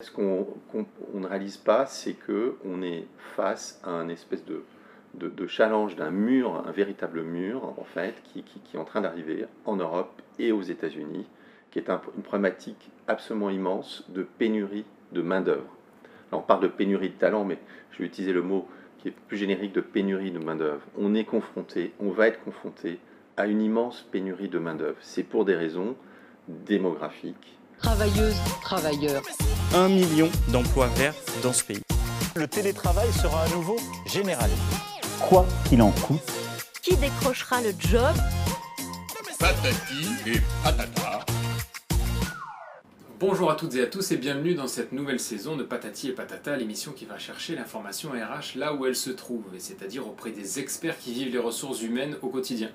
[0.00, 0.46] Ce qu'on
[1.12, 3.04] ne réalise pas, c'est qu'on est
[3.34, 8.76] face à un espèce de, challenge d'un mur, un véritable mur, en fait, qui, qui,
[8.76, 11.26] est en train d'arriver en Europe et aux États-Unis,
[11.72, 15.76] qui est une problématique absolument immense de pénurie de main-d'œuvre.
[16.30, 17.58] On parle de pénurie de talent, mais
[17.90, 18.68] je vais utiliser le mot
[18.98, 20.86] qui est plus générique de pénurie de main-d'œuvre.
[20.96, 23.00] On est confronté, on va être confronté
[23.36, 24.98] à une immense pénurie de main-d'œuvre.
[25.00, 25.96] C'est pour des raisons
[26.46, 29.22] démographiques, travailleuses, travailleurs.
[29.74, 31.82] Un million d'emplois verts dans ce pays.
[32.36, 33.76] Le télétravail sera à nouveau
[34.06, 34.50] général.
[35.20, 36.20] Quoi qu'il en coûte.
[36.82, 38.14] Qui décrochera le job?
[39.38, 41.24] Patati et patata.
[43.20, 46.12] Bonjour à toutes et à tous et bienvenue dans cette nouvelle saison de Patati et
[46.12, 50.60] Patata, l'émission qui va chercher l'information RH là où elle se trouve, c'est-à-dire auprès des
[50.60, 52.70] experts qui vivent les ressources humaines au quotidien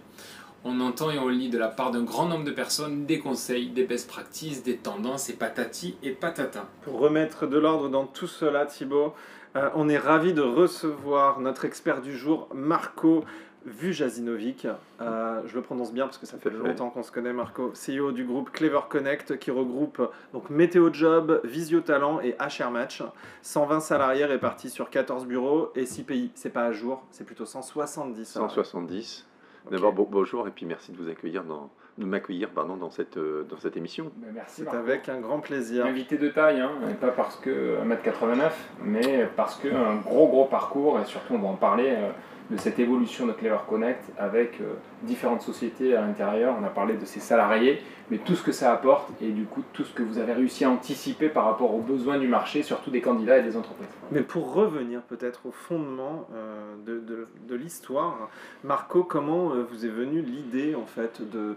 [0.64, 3.70] on entend et on lit de la part d'un grand nombre de personnes des conseils,
[3.70, 6.68] des best practices, des tendances et patati et patata.
[6.84, 9.14] Pour remettre de l'ordre dans tout cela, Thibaut,
[9.56, 13.24] euh, on est ravi de recevoir notre expert du jour, Marco
[13.66, 14.68] Vujasinovic.
[15.02, 17.72] Euh, je le prononce bien parce que ça fait longtemps qu'on se connaît, Marco.
[17.74, 20.02] CEO du groupe Clever Connect qui regroupe
[20.34, 23.04] donc Météo Job, Visio Talent et HR Match.
[23.42, 26.32] 120 salariés répartis sur 14 bureaux et 6 pays.
[26.36, 28.26] C'est pas à jour, c'est plutôt 170.
[28.26, 29.26] 170.
[29.72, 33.44] D'abord, bonjour et puis merci de vous accueillir dans, de m'accueillir pardon, dans, cette, euh,
[33.44, 34.12] dans cette émission.
[34.18, 34.64] Ben, merci.
[34.64, 35.86] C'est avec un grand plaisir.
[35.86, 38.52] Invité de taille, hein, pas parce que 1m89,
[38.84, 41.90] mais parce qu'un gros gros parcours et surtout on va en parler.
[41.90, 42.12] Euh,
[42.50, 46.56] de cette évolution de Clever Connect avec euh, différentes sociétés à l'intérieur.
[46.60, 49.64] On a parlé de ses salariés, mais tout ce que ça apporte et du coup
[49.74, 52.92] tout ce que vous avez réussi à anticiper par rapport aux besoins du marché, surtout
[52.92, 53.88] des candidats et des entreprises.
[54.12, 58.30] Mais pour revenir peut-être au fondement euh, de, de, l'histoire,
[58.64, 61.56] Marco, comment euh, vous est venue l'idée en fait de,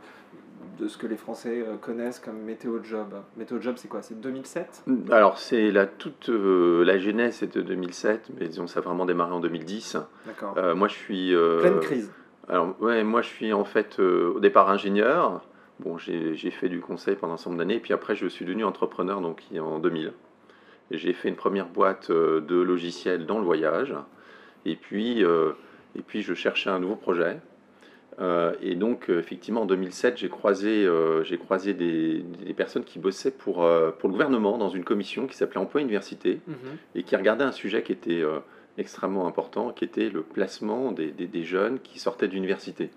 [0.79, 3.15] de ce que les Français euh, connaissent comme Météo Job.
[3.37, 4.03] Météo Job, c'est quoi?
[4.03, 8.81] C'est 2007 Alors, c'est la toute euh, la genèse, c'est de 2007, mais disons, ça
[8.81, 9.99] a vraiment démarré en 2010.
[10.27, 10.55] D'accord.
[10.57, 11.35] Euh, moi, je suis.
[11.61, 12.13] Pleine crise.
[12.49, 15.43] Alors, ouais, moi, je suis en fait au départ ingénieur.
[15.81, 18.65] Bon, j'ai fait du conseil pendant un certain nombre d'années, puis après, je suis devenu
[18.65, 20.13] entrepreneur donc en 2000.
[20.93, 23.95] J'ai fait une première boîte de logiciels dans le voyage,
[24.65, 27.41] et puis, et puis je cherchais un nouveau projet.
[28.19, 32.25] Euh, et donc, euh, effectivement, en 2007, j'ai croisé, euh, j'ai croisé des,
[32.57, 33.57] personnes qui bossaient pour,
[33.99, 36.57] pour le gouvernement dans une commission qui s'appelait Emploi Université mhm.
[36.95, 38.23] et qui regardait un sujet qui était
[38.79, 42.89] extrêmement important, qui était le placement des, des, jeunes qui sortaient d'université.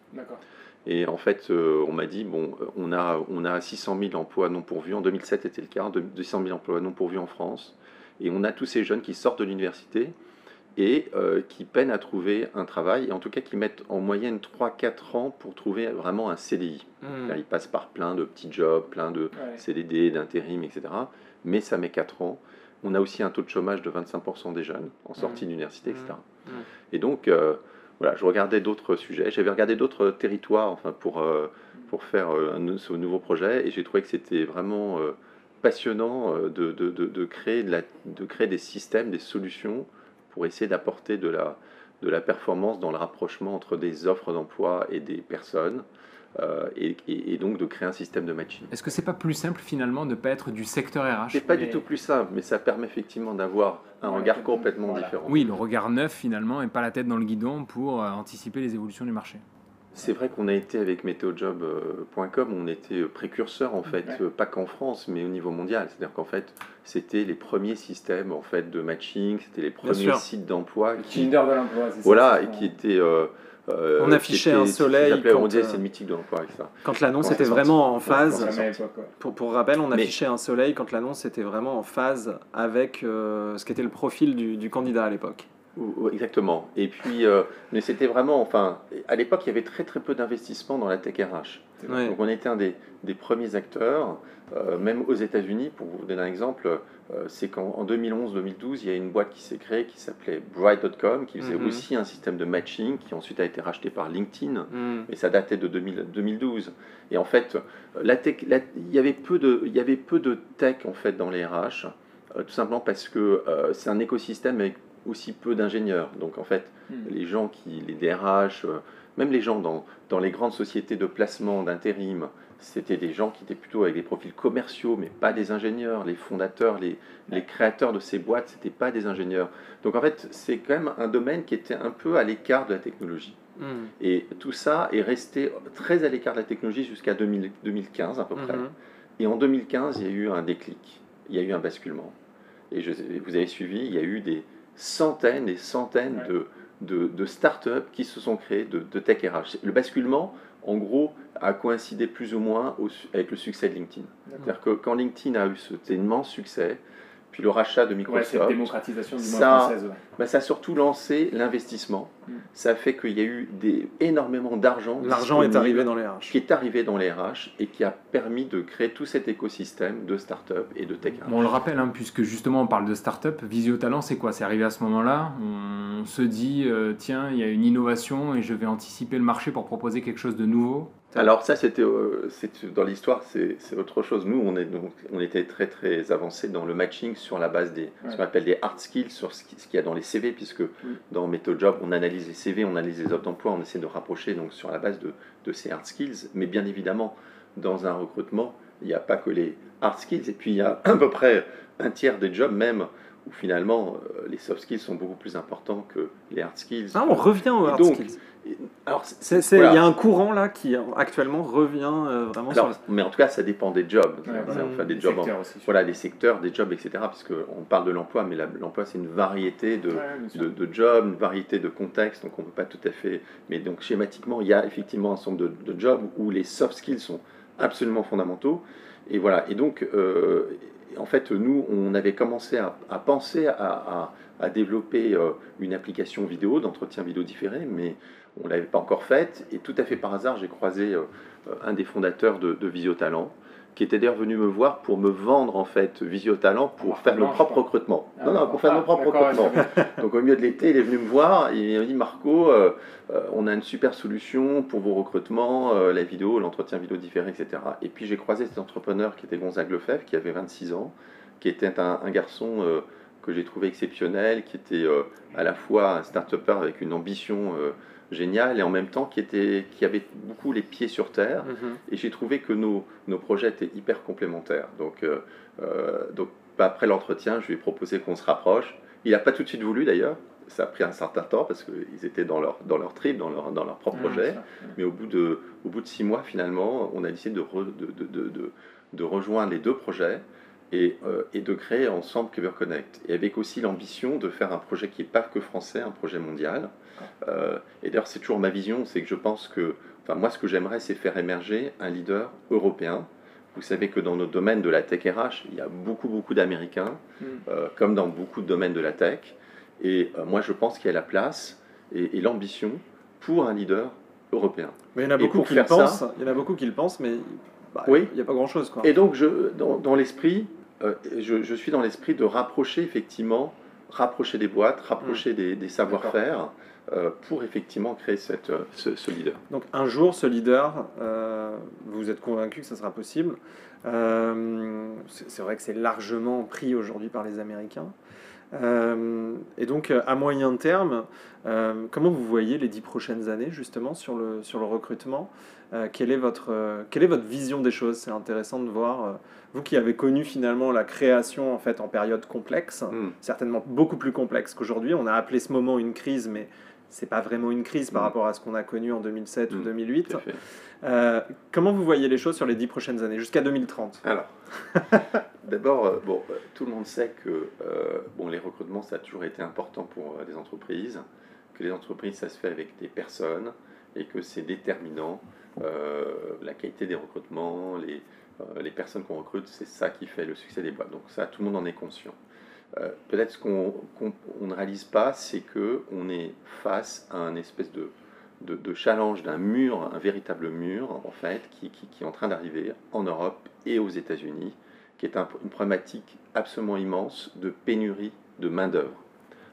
[0.87, 4.61] Et en fait, on m'a dit, bon, on a, on a 600 000 emplois non
[4.61, 7.77] pourvus, en 2007 c'était le cas, 200 000 emplois non pourvus en France,
[8.21, 10.13] et on a tous ces jeunes qui sortent de l'université,
[10.79, 13.99] et euh, qui peinent à trouver un travail, et en tout cas qui mettent en
[13.99, 16.87] moyenne 3-4 ans pour trouver vraiment un CDI.
[17.03, 17.31] Hmm.
[17.35, 20.83] Ils passent par plein de petits jobs, plein de CDD, d'intérim, etc.
[21.43, 22.39] Mais ça met 4 ans.
[22.83, 25.49] On a aussi un taux de chômage de 25% des jeunes en sortie hmm.
[25.49, 26.13] d'université, etc.
[26.47, 26.51] Hmm.
[26.93, 27.55] Et donc, euh,
[27.99, 29.31] voilà, je regardais d'autres sujets.
[29.31, 31.51] J'avais regardé d'autres territoires enfin, pour, euh,
[31.89, 32.29] pour faire
[32.77, 34.99] ce nouveau projet, et j'ai trouvé que c'était vraiment
[35.61, 39.85] passionnant de, de, de, créer la, de créer des systèmes, des solutions
[40.31, 41.57] pour essayer d'apporter de la,
[42.01, 45.83] de la performance dans le rapprochement entre des offres d'emploi et des personnes.
[46.39, 48.67] Euh, et, donc de créer un système de matching.
[48.71, 51.41] Est-ce que c'est pas plus simple finalement de ne pas être du secteur RH C'est
[51.41, 55.25] pas du tout plus simple, mais ça permet effectivement d'avoir un regard complètement différent.
[55.27, 58.59] Oui, le regard neuf finalement et pas la tête dans le guidon pour euh, anticiper
[58.61, 59.39] les évolutions du marché.
[59.93, 65.07] C'est vrai qu'on a été avec MeteoJob.com, on était précurseur en fait, pas qu'en France,
[65.07, 65.87] mais au niveau mondial.
[65.89, 70.45] C'est-à-dire qu'en fait, c'était les premiers systèmes en fait de matching, c'était les premiers sites
[70.45, 70.95] d'emploi.
[71.03, 72.99] Qui, Tinder de l'emploi, c'est Voilà, et qui étaient.
[72.99, 73.27] Euh,
[73.69, 75.21] euh, on affichait un soleil.
[75.21, 76.71] Quand, on disait c'est le mythique de l'emploi avec ça.
[76.83, 78.47] Quand l'annonce était vraiment en phase.
[79.19, 83.57] Pour, pour, rappel, on affichait un soleil quand l'annonce était vraiment en phase avec euh,
[83.57, 85.47] ce qu'était le profil du, du candidat à l'époque.
[86.11, 86.69] Exactement.
[86.75, 90.15] Et puis, euh, mais c'était vraiment, enfin, à l'époque, il y avait très très peu
[90.15, 91.61] d'investissement dans la tech RH.
[91.87, 92.75] Donc on était un des,
[93.05, 94.17] des premiers acteurs,
[94.55, 95.71] euh, même aux États-Unis.
[95.73, 99.41] Pour vous donner un exemple, euh, c'est qu'en 2011-2012, il y a une boîte qui
[99.41, 101.67] s'est créée qui s'appelait Bright.com, qui faisait mhm.
[101.67, 105.05] aussi un système de matching, qui ensuite a été racheté par LinkedIn, mhm.
[105.09, 106.73] et ça datait de 2012.
[107.11, 107.57] Et en fait,
[108.01, 111.13] la tech, il y avait peu de, il y avait peu de tech en fait
[111.13, 111.87] dans les RH,
[112.35, 114.75] tout simplement parce que c'est un écosystème avec
[115.09, 116.09] aussi peu d'ingénieurs.
[116.19, 116.95] Donc en fait, hmm.
[117.11, 118.79] les gens qui, les DRH, euh,
[119.17, 122.29] même les gens dans, dans les grandes sociétés de placement, d'intérim,
[122.59, 126.03] c'était des gens qui étaient plutôt avec des profils commerciaux, mais pas des ingénieurs.
[126.03, 126.97] Les fondateurs, les,
[127.29, 129.49] les créateurs de ces boîtes, c'était pas des ingénieurs.
[129.83, 132.73] Donc en fait, c'est quand même un domaine qui était un peu à l'écart de
[132.73, 133.35] la technologie.
[133.59, 133.87] Hmm.
[134.01, 138.35] Et tout ça est resté très à l'écart de la technologie jusqu'à 2015 à peu
[138.35, 138.55] près.
[138.55, 138.69] Hmm.
[139.19, 142.13] Et en 2015, il y a eu un déclic, il y a eu un basculement.
[142.71, 142.91] et je-
[143.25, 144.43] vous avez suivi, il y a eu des
[144.79, 146.47] centaines et centaines de,
[146.81, 149.57] de, de startups qui se sont créées de, de tech RH.
[149.61, 150.33] Le basculement,
[150.63, 154.07] en gros, a coïncidé plus ou moins au avec le succès de LinkedIn.
[154.29, 156.79] C'est-à-dire que quand LinkedIn a eu cet immense succès,
[157.31, 159.83] puis le rachat de Ouais, Microsoft, cette démocratisation du monde ça- française.
[159.85, 159.95] ouais.
[160.17, 162.09] bah, ça a surtout lancé l'investissement.
[162.27, 162.31] Mm.
[162.53, 165.01] Ça a fait qu'il y a eu des, énormément d'argent.
[165.03, 166.19] L'argent est arrivé dans les RH.
[166.31, 170.05] qui est arrivé dans les RH et qui a permis de créer tout cet écosystème
[170.05, 171.13] de start-up et de tech.
[171.27, 174.31] Bon, on le rappelle, hein, puisque justement on parle de start-up, Visio Talent, c'est quoi?
[174.31, 175.33] C'est arrivé à ce moment-là?
[175.41, 179.23] On se dit, euh, tiens, il y a une innovation et je vais anticiper le
[179.23, 180.91] marché pour proposer quelque chose de nouveau.
[181.15, 182.29] Alors ça, c'était euh,
[182.75, 184.25] dans l'histoire, c'est autre chose.
[184.27, 187.73] Nous, on, est, donc, on était très très avancé dans le matching sur la base
[187.73, 189.95] des ce qu'on appelle des hard skills, sur ce qui- ce qu'il y a dans
[189.95, 190.61] les CV, puisque
[191.11, 194.35] dans MethoJob, on analyse les CV, on analyse les offres d'emploi, on essaie de rapprocher
[194.35, 195.13] donc sur la base de,
[195.45, 196.29] de ces hard skills.
[196.35, 197.15] Mais bien évidemment,
[197.57, 198.53] dans un recrutement,
[198.83, 201.09] il n'y a pas que les hard skills, et puis il y a à peu
[201.09, 201.43] près
[201.79, 202.85] un tiers des jobs même
[203.27, 206.91] où finalement euh, les soft skills sont beaucoup plus importants que les hard skills.
[206.93, 208.17] Ah, on revient aux hard donc, skills.
[208.85, 209.75] Alors, c'est- C'est- c'est- Il voilà.
[209.75, 213.17] y a un courant là qui actuellement revient euh, vraiment Alors, sur mais en tout
[213.17, 214.15] cas, ça dépend des jobs.
[214.27, 215.59] Ouais, enfin, des Des jobs en- secteurs aussi.
[215.65, 216.89] voilà, des secteurs, des jobs, etc.
[217.01, 220.41] Parce qu'on parle de l'emploi, mais la- l'emploi, c'est une variété de, Ouais, bien sûr.
[220.41, 223.21] de, de jobs, une variété de contextes, donc on ne peut pas tout à fait.
[223.49, 226.43] Mais donc, schématiquement, il y a effectivement un certain nombre de, de jobs où les
[226.43, 227.19] soft skills sont
[227.59, 228.63] absolument fondamentaux.
[229.11, 229.45] Et voilà.
[229.49, 230.57] Et donc, euh,
[230.97, 235.73] en fait, nous, on avait commencé à, à penser à, à- à développer euh, une
[235.73, 237.95] application vidéo, d'entretien vidéo différé, mais
[238.41, 239.45] on ne l'avait pas encore faite.
[239.51, 241.03] Et tout à fait par hasard, j'ai croisé euh,
[241.49, 243.31] euh, un des fondateurs de, de Visiotalent,
[243.75, 247.15] qui était d'ailleurs venu me voir pour me vendre en fait Visiotalent pour Ah, faire
[247.15, 248.11] le non, je propre recrutement.
[248.19, 249.51] Ah, non, non, pour faire ah, le propre recrutement.
[250.01, 252.51] Donc au milieu de l'été, il est venu me voir, et il m'a dit Marco,
[252.51, 252.71] euh,
[253.11, 257.29] euh, on a une super solution pour vos recrutements, euh, la vidéo, l'entretien vidéo différé,
[257.29, 257.61] etc.
[257.81, 260.93] Et puis j'ai croisé cet entrepreneur qui était Gonzague Lefebvre, qui avait 26 ans,
[261.39, 262.65] qui était un, un garçon
[263.21, 264.85] que j'ai trouvé exceptionnel, qui était
[265.35, 267.53] à la fois un start-upper avec une ambition
[268.11, 271.43] géniale et en même temps qui, était, qui avait beaucoup les pieds sur terre.
[271.45, 271.75] Mhm.
[271.91, 274.67] Et j'ai trouvé que nos, nos projets étaient hyper complémentaires.
[274.79, 275.19] Donc, euh,
[275.61, 278.75] euh, donc bah, après l'entretien, je lui ai proposé qu'on se rapproche.
[279.05, 280.17] Il n'a pas tout de suite voulu d'ailleurs.
[280.47, 283.29] Ça a pris un certain temps parce qu'ils étaient dans leur, dans leur trip, dans
[283.29, 284.33] leur, dans leur propre Ouais, projet.
[284.33, 284.43] ça.
[284.77, 287.75] Mais au bout, de, au bout de six mois, finalement, on a décidé de, re-
[287.77, 288.51] de, de, de, de-
[288.93, 290.19] de rejoindre les deux projets
[290.71, 293.01] et, euh, et de créer ensemble Clever Connect.
[293.07, 296.19] Et avec aussi l'ambition de faire un projet qui n'est pas que français, un projet
[296.19, 296.69] mondial.
[297.27, 300.37] Euh, et d'ailleurs, c'est toujours ma vision, c'est que je pense que, enfin moi, ce
[300.37, 303.07] que j'aimerais, c'est faire émerger un leader européen.
[303.55, 306.33] Vous savez que dans notre domaine de la tech RH, il y a beaucoup, beaucoup
[306.33, 307.25] d'Américains, Mm.
[307.49, 309.35] euh, comme dans beaucoup de domaines de la tech.
[309.81, 311.61] Et moi, je pense qu'il y a la place
[311.95, 312.71] et, et l'ambition
[313.21, 313.91] pour un leader
[314.33, 314.71] européen.
[314.95, 316.03] Mais il y en a beaucoup qui le ça- pensent.
[316.17, 317.13] Il y en a beaucoup qui le pensent, mais
[317.73, 318.07] bah, Oui.
[318.11, 318.85] il n'y a pas grand chose quoi.
[318.85, 320.47] Et donc, je, dans, dans l'esprit,
[320.81, 323.53] euh, je, je suis dans l'esprit de rapprocher effectivement,
[323.89, 326.49] rapprocher des boîtes, rapprocher des, des savoir-faire
[326.93, 329.35] euh, pour effectivement créer cette, euh, ce, ce leader.
[329.51, 333.35] Donc un jour, ce leader, euh, vous êtes convaincu que ça sera possible.
[333.83, 337.87] C'est vrai que c'est largement pris aujourd'hui par les Américains.
[338.51, 341.05] Et donc à moyen terme,
[341.45, 345.31] comment vous voyez les dix prochaines années justement sur le, sur le recrutement?
[345.71, 347.97] Euh, quelle, est votre, euh, quelle est votre vision des choses?
[347.97, 349.13] C'est intéressant de voir, euh,
[349.53, 353.09] vous qui avez connu finalement la création en fait en période complexe, Mm.
[353.21, 354.95] certainement beaucoup plus complexe qu'aujourd'hui.
[354.95, 356.47] On a appelé ce moment une crise, mais
[356.89, 358.05] c'est pas vraiment une crise par Mm.
[358.05, 360.03] rapport à ce qu'on a connu en 2007 ou Mm, 2008.
[360.09, 360.35] Tout à fait.
[360.85, 361.21] Euh,
[361.51, 364.25] comment vous voyez les choses sur les dix prochaines années, jusqu'à 2030 Alors,
[365.43, 366.21] d'abord, bon,
[366.55, 367.49] tout le monde sait que
[368.17, 370.99] bon, les recrutements, ça a toujours été important pour les entreprises,
[371.53, 373.51] que les entreprises, ça se fait avec des personnes
[373.95, 375.21] et que c'est déterminant.
[375.61, 376.05] euh,
[376.41, 378.01] la qualité des recrutements, les,
[378.39, 380.91] euh, les personnes qu'on recrute, c'est ça qui fait le succès des boîtes.
[380.91, 382.13] Donc ça, tout le monde en est conscient.
[382.77, 386.31] Euh, Peut-être ce qu'on qu'on- on ne réalise pas, c'est que on est
[386.63, 387.89] face à un espèce de,
[388.75, 393.49] challenge d'un mur, un véritable mur, en fait, qui, est en train d'arriver en Europe
[393.65, 394.53] et aux États-Unis,
[394.97, 399.03] qui est un- une problématique absolument immense de pénurie de main-d'œuvre.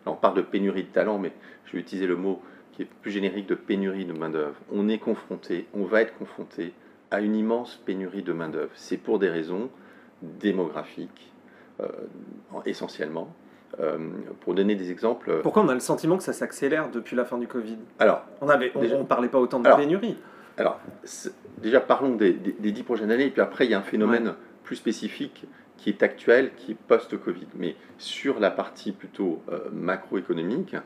[0.05, 1.33] Là, on parle de pénurie de talent, mais
[1.65, 2.41] je vais utiliser le mot
[2.77, 4.55] qui est plus générique de pénurie de main-d'œuvre.
[4.71, 6.75] On est confronté, on va être confronté
[7.11, 8.71] à une immense pénurie de main-d'œuvre.
[8.75, 9.71] C'est pour des raisons
[10.23, 11.33] démographiques,
[11.81, 11.89] euh,
[12.67, 13.33] essentiellement.
[13.81, 13.99] Euh,
[14.41, 15.31] pour donner des exemples.
[15.31, 17.77] euh, Pourquoi on a le sentiment que ça s'accélère depuis la fin du Covid?
[17.99, 20.17] Alors, On avait, on, Déjà- on parlait pas autant de Alors, pénurie.
[20.57, 20.81] Alors,
[21.59, 23.83] déjà parlons des, des- des dix prochaines années, et puis après, il y a un
[23.83, 27.49] phénomène plus spécifique qui est actuel, qui est post-Covid.
[27.57, 30.77] Mais sur la partie plutôt euh, macroéconomique,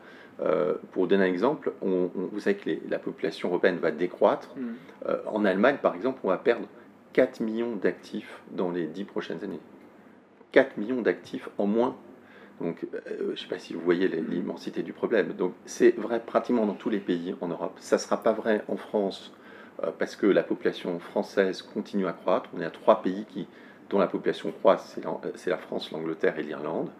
[0.41, 3.91] euh, pour donner un exemple, on- on- vous savez que les- la population européenne va
[3.91, 4.51] décroître.
[4.57, 4.69] Mm.
[5.09, 6.67] Euh, en Allemagne, par exemple, on va perdre
[7.13, 9.61] 4 millions d'actifs dans les dix prochaines années.
[10.53, 11.97] 4 millions d'actifs en moins.
[12.61, 15.33] Donc, euh, je ne sais pas si vous voyez l'immensité du problème.
[15.33, 17.73] Donc, c'est vrai pratiquement dans tous les pays en Europe.
[17.81, 19.33] Ça ne sera pas vrai en France
[19.99, 22.51] parce que la population française continue à croître.
[22.55, 23.47] On est à trois pays qui,
[23.89, 25.03] dont la population croît, c'est
[25.49, 26.91] la, France, l'Angleterre et l'Irlande.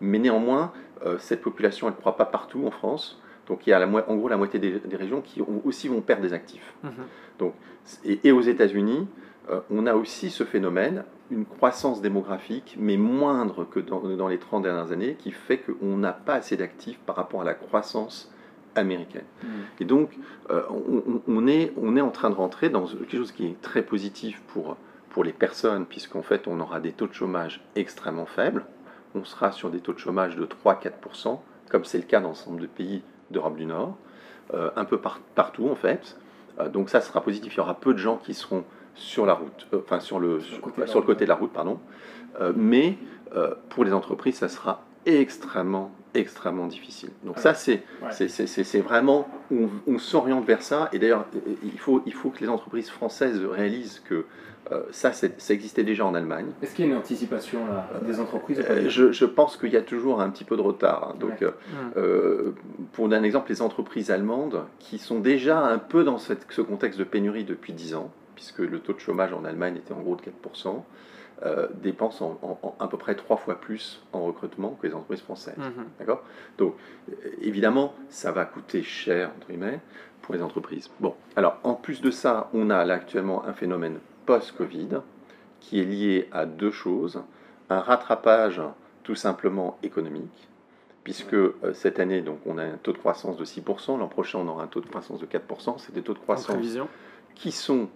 [0.00, 0.72] Mais néanmoins,
[1.18, 3.20] cette population, elle ne croît pas partout en France.
[3.48, 6.22] Donc il y a la, en gros la moitié des, régions qui aussi vont perdre
[6.22, 6.74] des actifs.
[6.84, 6.90] Mhm.
[7.38, 7.54] Donc,
[8.04, 9.08] et, aux États-Unis,
[9.50, 14.62] euh, on a aussi ce phénomène, une croissance démographique, mais moindre que dans, les 30
[14.62, 18.32] dernières années, qui fait qu'on n'a pas assez d'actifs par rapport à la croissance
[18.74, 19.24] américaine.
[19.42, 19.48] Mhm.
[19.80, 20.10] Et donc,
[20.50, 20.62] euh,
[21.26, 24.42] on, est, on est en train de rentrer dans quelque chose qui est très positif
[24.48, 24.76] pour,
[25.08, 28.66] pour les personnes, puisqu'en fait, on aura des taux de chômage extrêmement faibles.
[29.18, 31.38] On sera sur des taux de chômage de 3-4%,
[31.70, 33.96] comme c'est le cas dans l'ensemble de pays d'Europe du Nord,
[34.54, 35.00] euh, un peu
[35.34, 36.16] partout en fait.
[36.60, 37.54] Euh, donc ça sera positif.
[37.54, 40.40] Il y aura peu de gens qui seront sur la route, euh, enfin sur le,
[40.40, 41.78] sur, le côté, de la route, pardon.
[42.56, 42.96] mais
[43.68, 47.10] pour les entreprises, ça sera extrêmement extrêmement difficile.
[47.24, 50.88] Donc ça, c'est c'est vraiment, on, on s'oriente vers ça.
[50.92, 51.26] Et d'ailleurs,
[51.62, 54.24] il faut, il faut que les entreprises françaises réalisent que
[54.72, 56.46] euh, ça, ça existait déjà en Allemagne.
[56.62, 57.60] Est-ce qu'il y a une anticipation
[58.02, 61.10] des entreprises euh, je, pense qu'il y a toujours un petit peu de retard.
[61.10, 61.16] Hein.
[61.18, 61.42] Donc,
[61.96, 62.52] euh,
[62.92, 66.60] pour donner un exemple, les entreprises allemandes, qui sont déjà un peu dans cette, ce
[66.60, 70.00] contexte de pénurie depuis 10 ans, puisque le taux de chômage en Allemagne était en
[70.00, 70.82] gros de 4%,
[71.74, 72.40] dépensent
[72.80, 75.56] à peu près trois fois plus en recrutement que les entreprises françaises.
[75.56, 75.84] Mhm.
[76.00, 76.24] D'accord?
[76.58, 76.74] Donc,
[77.40, 79.80] évidemment, ça va coûter cher, entre guillemets,
[80.22, 80.90] pour les entreprises.
[81.00, 83.98] Bon, alors, en plus de ça, on a là actuellement un phénomène
[84.28, 85.00] post-Covid,
[85.58, 87.22] qui est lié à deux choses.
[87.70, 88.60] Un rattrapage
[89.02, 90.48] tout simplement économique,
[91.02, 94.38] puisque euh, cette année, donc, on a un taux de croissance de 6%, l'an prochain,
[94.40, 95.76] on aura un taux de croissance de 4%.
[95.78, 96.76] C'est des taux de croissance
[97.34, 97.88] qui sont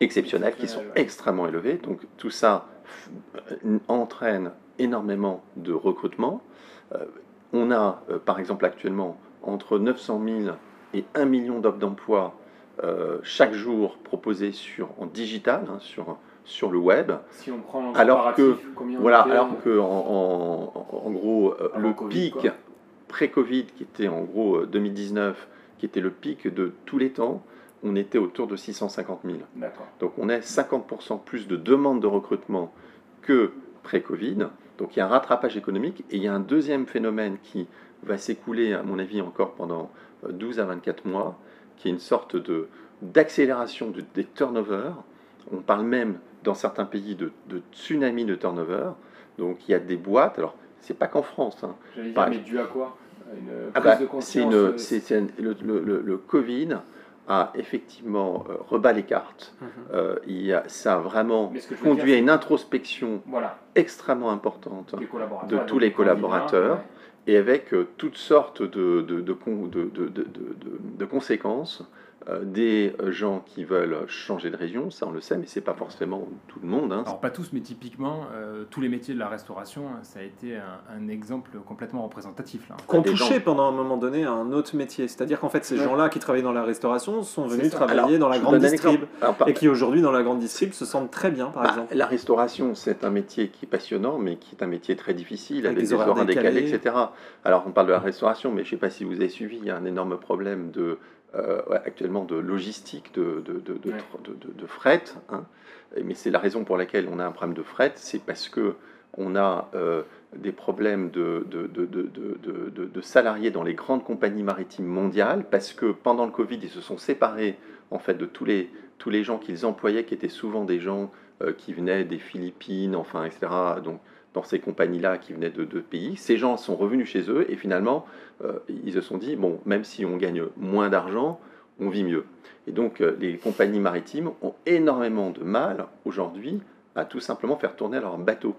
[0.00, 1.74] exceptionnels, qui sont extrêmement élevés.
[1.74, 2.66] Donc tout ça
[3.66, 6.40] euh, entraîne énormément de recrutement.
[6.94, 7.04] Euh,
[7.52, 10.56] on a, par exemple, actuellement entre 900 000
[10.94, 12.34] et 1 million d'offres d'emploi
[12.82, 17.12] euh, chaque jour proposé sur, en digital, hein, sur, sur le web.
[17.32, 18.56] Si on prend alors que,
[18.98, 20.72] voilà, alors que en,
[21.04, 22.48] en, gros, euh, le pic
[23.08, 27.42] pré-Covid, qui était en gros 2019, euh, qui était le pic de tous les temps,
[27.82, 29.38] on était autour de 650 000.
[29.98, 32.72] Donc on est 50% plus de demandes de recrutement
[33.22, 34.48] que pré-Covid.
[34.78, 37.66] Donc il y a un rattrapage économique et il y a un deuxième phénomène qui
[38.02, 39.90] va s'écouler, à mon avis, encore pendant
[40.28, 41.38] 12 à 24 mois,
[41.80, 42.68] qui est une sorte de,
[43.00, 44.94] d'accélération des turnovers.
[45.50, 47.32] On parle même dans certains pays de,
[47.72, 48.90] tsunami de turnover.
[49.38, 51.64] Donc il y a des boîtes, alors c'est pas qu'en France.
[51.64, 51.74] Hein.
[51.96, 52.96] dire, mais dû à quoi?
[53.34, 56.78] Une ah bah, c'est une, c'est, le, le, le, Covid
[57.28, 59.54] a effectivement euh, rebat les cartes.
[59.60, 59.68] Mhm.
[59.94, 63.22] Euh, il y a, ça a vraiment conduit à une introspection
[63.76, 64.94] extrêmement importante
[65.48, 66.80] de tous les collaborateurs
[67.26, 71.82] et avec euh, toutes sortes de, de, de, conséquences
[72.42, 75.74] des euh, gens qui veulent changer de région, ça on le sait, mais c'est pas
[75.74, 76.92] forcément tout le monde.
[76.92, 77.02] Hein.
[77.06, 78.26] Alors pas tous, mais typiquement,
[78.70, 82.68] tous les métiers de la restauration, ça a été un, exemple complètement représentatif.
[82.68, 82.76] Là.
[82.86, 86.08] Qu'on touchait pendant un moment donné à un autre métier, c'est-à-dire qu'en fait ces gens-là
[86.08, 89.02] qui travaillaient dans la restauration sont venus travailler dans la grande distrib,
[89.46, 91.96] et qui aujourd'hui dans la grande distrib se sentent très bien par bah, exemple.
[91.96, 95.66] La restauration c'est un métier qui est passionnant, mais qui est un métier très difficile,
[95.66, 96.94] avec, des horaires décalés, etc.
[97.44, 99.58] Alors on parle de la restauration, mais je ne sais pas si vous avez suivi,
[99.58, 100.98] il y a un énorme problème de
[101.34, 105.04] euh, actuellement de logistique, de, de, de, de fret.
[105.28, 105.44] Hein.
[106.04, 108.74] Mais c'est la raison pour laquelle on a un problème de fret, c'est parce que
[109.16, 110.02] on a euh,
[110.36, 116.32] des problèmes de, de, salariés dans les grandes compagnies maritimes mondiales, parce que pendant le
[116.32, 117.58] Covid, ils se sont séparés
[117.90, 121.10] en fait de tous les, tous les gens qu'ils employaient, qui étaient souvent des gens
[121.42, 123.50] euh, qui venaient des Philippines, enfin, etc.
[123.82, 124.00] Donc,
[124.34, 126.16] dans ces compagnies-là qui venaient de deux pays.
[126.16, 128.06] Ces gens sont revenus chez eux et finalement,
[128.44, 131.40] euh, ils se sont dit, bon, même si on gagne moins d'argent,
[131.80, 132.24] on vit mieux.
[132.66, 136.60] Et donc, euh, les compagnies maritimes ont énormément de mal aujourd'hui
[136.94, 138.56] à tout simplement faire tourner leur bateau.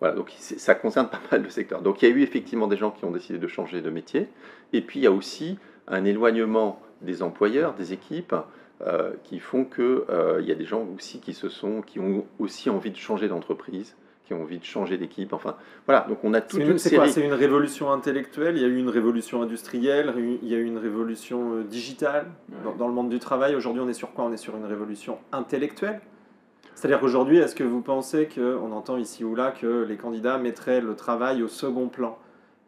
[0.00, 1.82] Voilà, donc ça concerne pas mal de secteurs.
[1.82, 4.28] Donc il y a eu effectivement des gens qui ont décidé de changer de métier.
[4.72, 5.58] Et puis il y a aussi
[5.88, 8.34] un éloignement des employeurs, des équipes,
[8.82, 10.02] euh, qui font qu'il
[10.40, 13.28] il y a des gens aussi qui, se sont, qui ont aussi envie de changer
[13.28, 15.32] d'entreprise qui ont envie de changer d'équipe.
[15.32, 16.06] Enfin, voilà.
[16.08, 17.10] Donc on a toute une, série.
[17.10, 18.56] C'est une révolution intellectuelle.
[18.56, 20.14] Il y a eu une révolution industrielle.
[20.42, 22.26] Il y a eu une révolution euh, digitale
[22.78, 23.54] dans, le monde du travail.
[23.54, 24.24] Aujourd'hui, on est sur quoi?
[24.24, 26.00] On est sur une révolution intellectuelle?
[26.74, 30.38] C'est-à-dire qu'aujourd'hui, est-ce que vous pensez que, on entend ici ou là, que les candidats
[30.38, 32.18] mettraient le travail au second plan?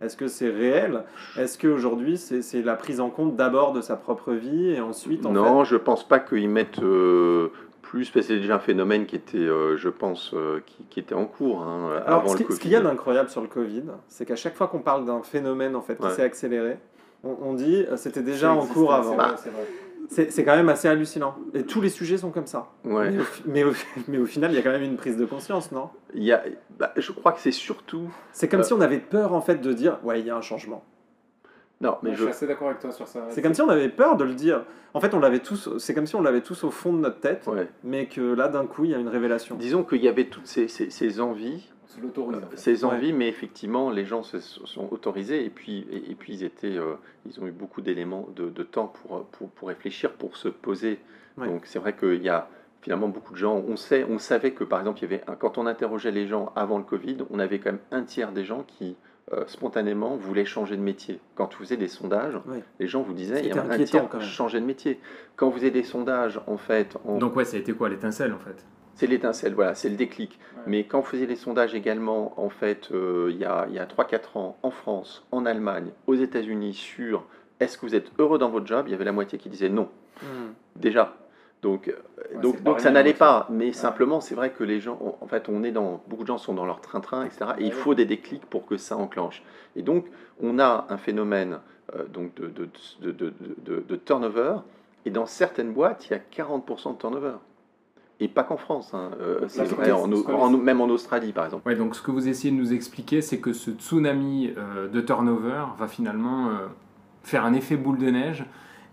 [0.00, 1.04] Est-ce que c'est réel?
[1.38, 5.24] Est-ce qu'aujourd'hui, c'est la prise en compte d'abord de sa propre vie et ensuite...
[5.24, 7.48] non, je ne pense pas qu'ils mettent euh,
[7.90, 11.00] Plus, parce que c'est déjà un phénomène qui était, euh, je pense, euh, qui, qui
[11.00, 13.40] était en cours hein, Alors, avant ce le qui- ce qu'il y a d'incroyable sur
[13.42, 16.10] le Covid, c'est qu'à chaque fois qu'on parle d'un phénomène en fait qui Ouais.
[16.12, 16.78] s'est accéléré,
[17.24, 19.16] on, on dit euh, c'était déjà en cours avant.
[19.36, 21.36] c'est vrai, c'est quand même assez hallucinant.
[21.54, 22.68] Et tous les sujets sont comme ça.
[22.84, 23.10] Ouais.
[23.10, 23.72] Mais, au, fi- mais, au,
[24.08, 25.88] mais au final, il y a quand même une prise de conscience, non?
[26.14, 26.42] Il y a,
[26.78, 28.08] bah, je crois que c'est surtout.
[28.32, 28.64] C'est comme Euh.
[28.64, 30.84] si on avait peur en fait de dire ouais, il y a un changement.
[31.80, 32.24] Non, mais Ouais, je je.
[32.24, 33.26] suis assez d'accord avec toi sur ça.
[33.28, 34.64] C'est comme si on avait peur de le dire.
[34.94, 35.76] En fait, on l'avait tous.
[35.78, 37.68] C'est comme si on l'avait tous au fond de notre tête, Ouais.
[37.84, 39.56] mais que là, d'un coup, il y a une révélation.
[39.56, 41.70] Disons qu'il y avait toutes ces, ces- ces envies,
[42.02, 42.56] euh, en fait.
[42.58, 42.90] ces Ouais.
[42.92, 46.78] envies, mais effectivement, les gens se sont autorisés et puis, et, et puis ils, étaient,
[46.78, 46.94] euh,
[47.26, 50.98] ils ont eu beaucoup d'éléments de, de temps pour, pour, pour réfléchir, pour se poser.
[51.36, 51.46] Ouais.
[51.46, 52.48] Donc c'est vrai qu'il y a
[52.80, 53.62] finalement beaucoup de gens.
[53.68, 56.52] On, sait, on savait que par exemple, il y avait quand on interrogeait les gens
[56.56, 58.96] avant le Covid, on avait quand même un tiers des gens qui
[59.32, 61.18] euh, spontanément voulaient changer de métier.
[61.34, 62.62] Quand vous faisiez des sondages, Ouais.
[62.78, 64.26] les gens vous disaient il y a un inquiétant, tiers quand même.
[64.26, 65.00] changer de métier.
[65.36, 68.32] Quand vous avez des sondages, en fait, en- Donc ouais, ça a été quoi l'étincelle
[68.32, 68.64] en fait?
[68.94, 70.38] C'est l'étincelle, voilà, c'est le déclic.
[70.56, 70.62] Ouais.
[70.66, 73.78] Mais quand on faisait les sondages également, en fait, euh, il y a, il y
[73.78, 77.26] a 3-4 ans, en France, en Allemagne, aux États-Unis, sur
[77.60, 79.68] est-ce que vous êtes heureux dans votre job, il y avait la moitié qui disait
[79.68, 79.88] non,
[80.22, 80.52] Hmm.
[80.76, 81.14] déjà.
[81.62, 81.92] Donc, euh,
[82.34, 83.16] Ouais, donc, donc ça n'allait ouais.
[83.16, 83.46] pas.
[83.50, 86.28] Mais simplement, c'est vrai que les gens, on- en fait, on est dans, beaucoup de
[86.28, 87.46] gens sont dans leur train-train, etc.
[87.58, 87.70] Et il Ouais.
[87.72, 89.42] faut des déclics pour que ça enclenche.
[89.74, 90.06] Et donc,
[90.42, 91.58] on a un phénomène
[91.94, 92.68] euh, donc de, de,
[93.00, 93.32] de, de,
[93.64, 94.56] de- de turnover.
[95.04, 97.34] Et dans certaines boîtes, il y a 40% de turnover.
[98.18, 98.92] Et pas qu'en France.
[98.92, 99.10] hein.
[99.20, 101.68] Euh, Donc, c'est la vrai, en, question, en- même en Australie, par exemple.
[101.68, 105.00] Ouais, donc ce que vous essayez de nous expliquer, c'est que ce tsunami euh, de
[105.00, 106.66] turnover va finalement euh,
[107.22, 108.44] faire un effet boule de neige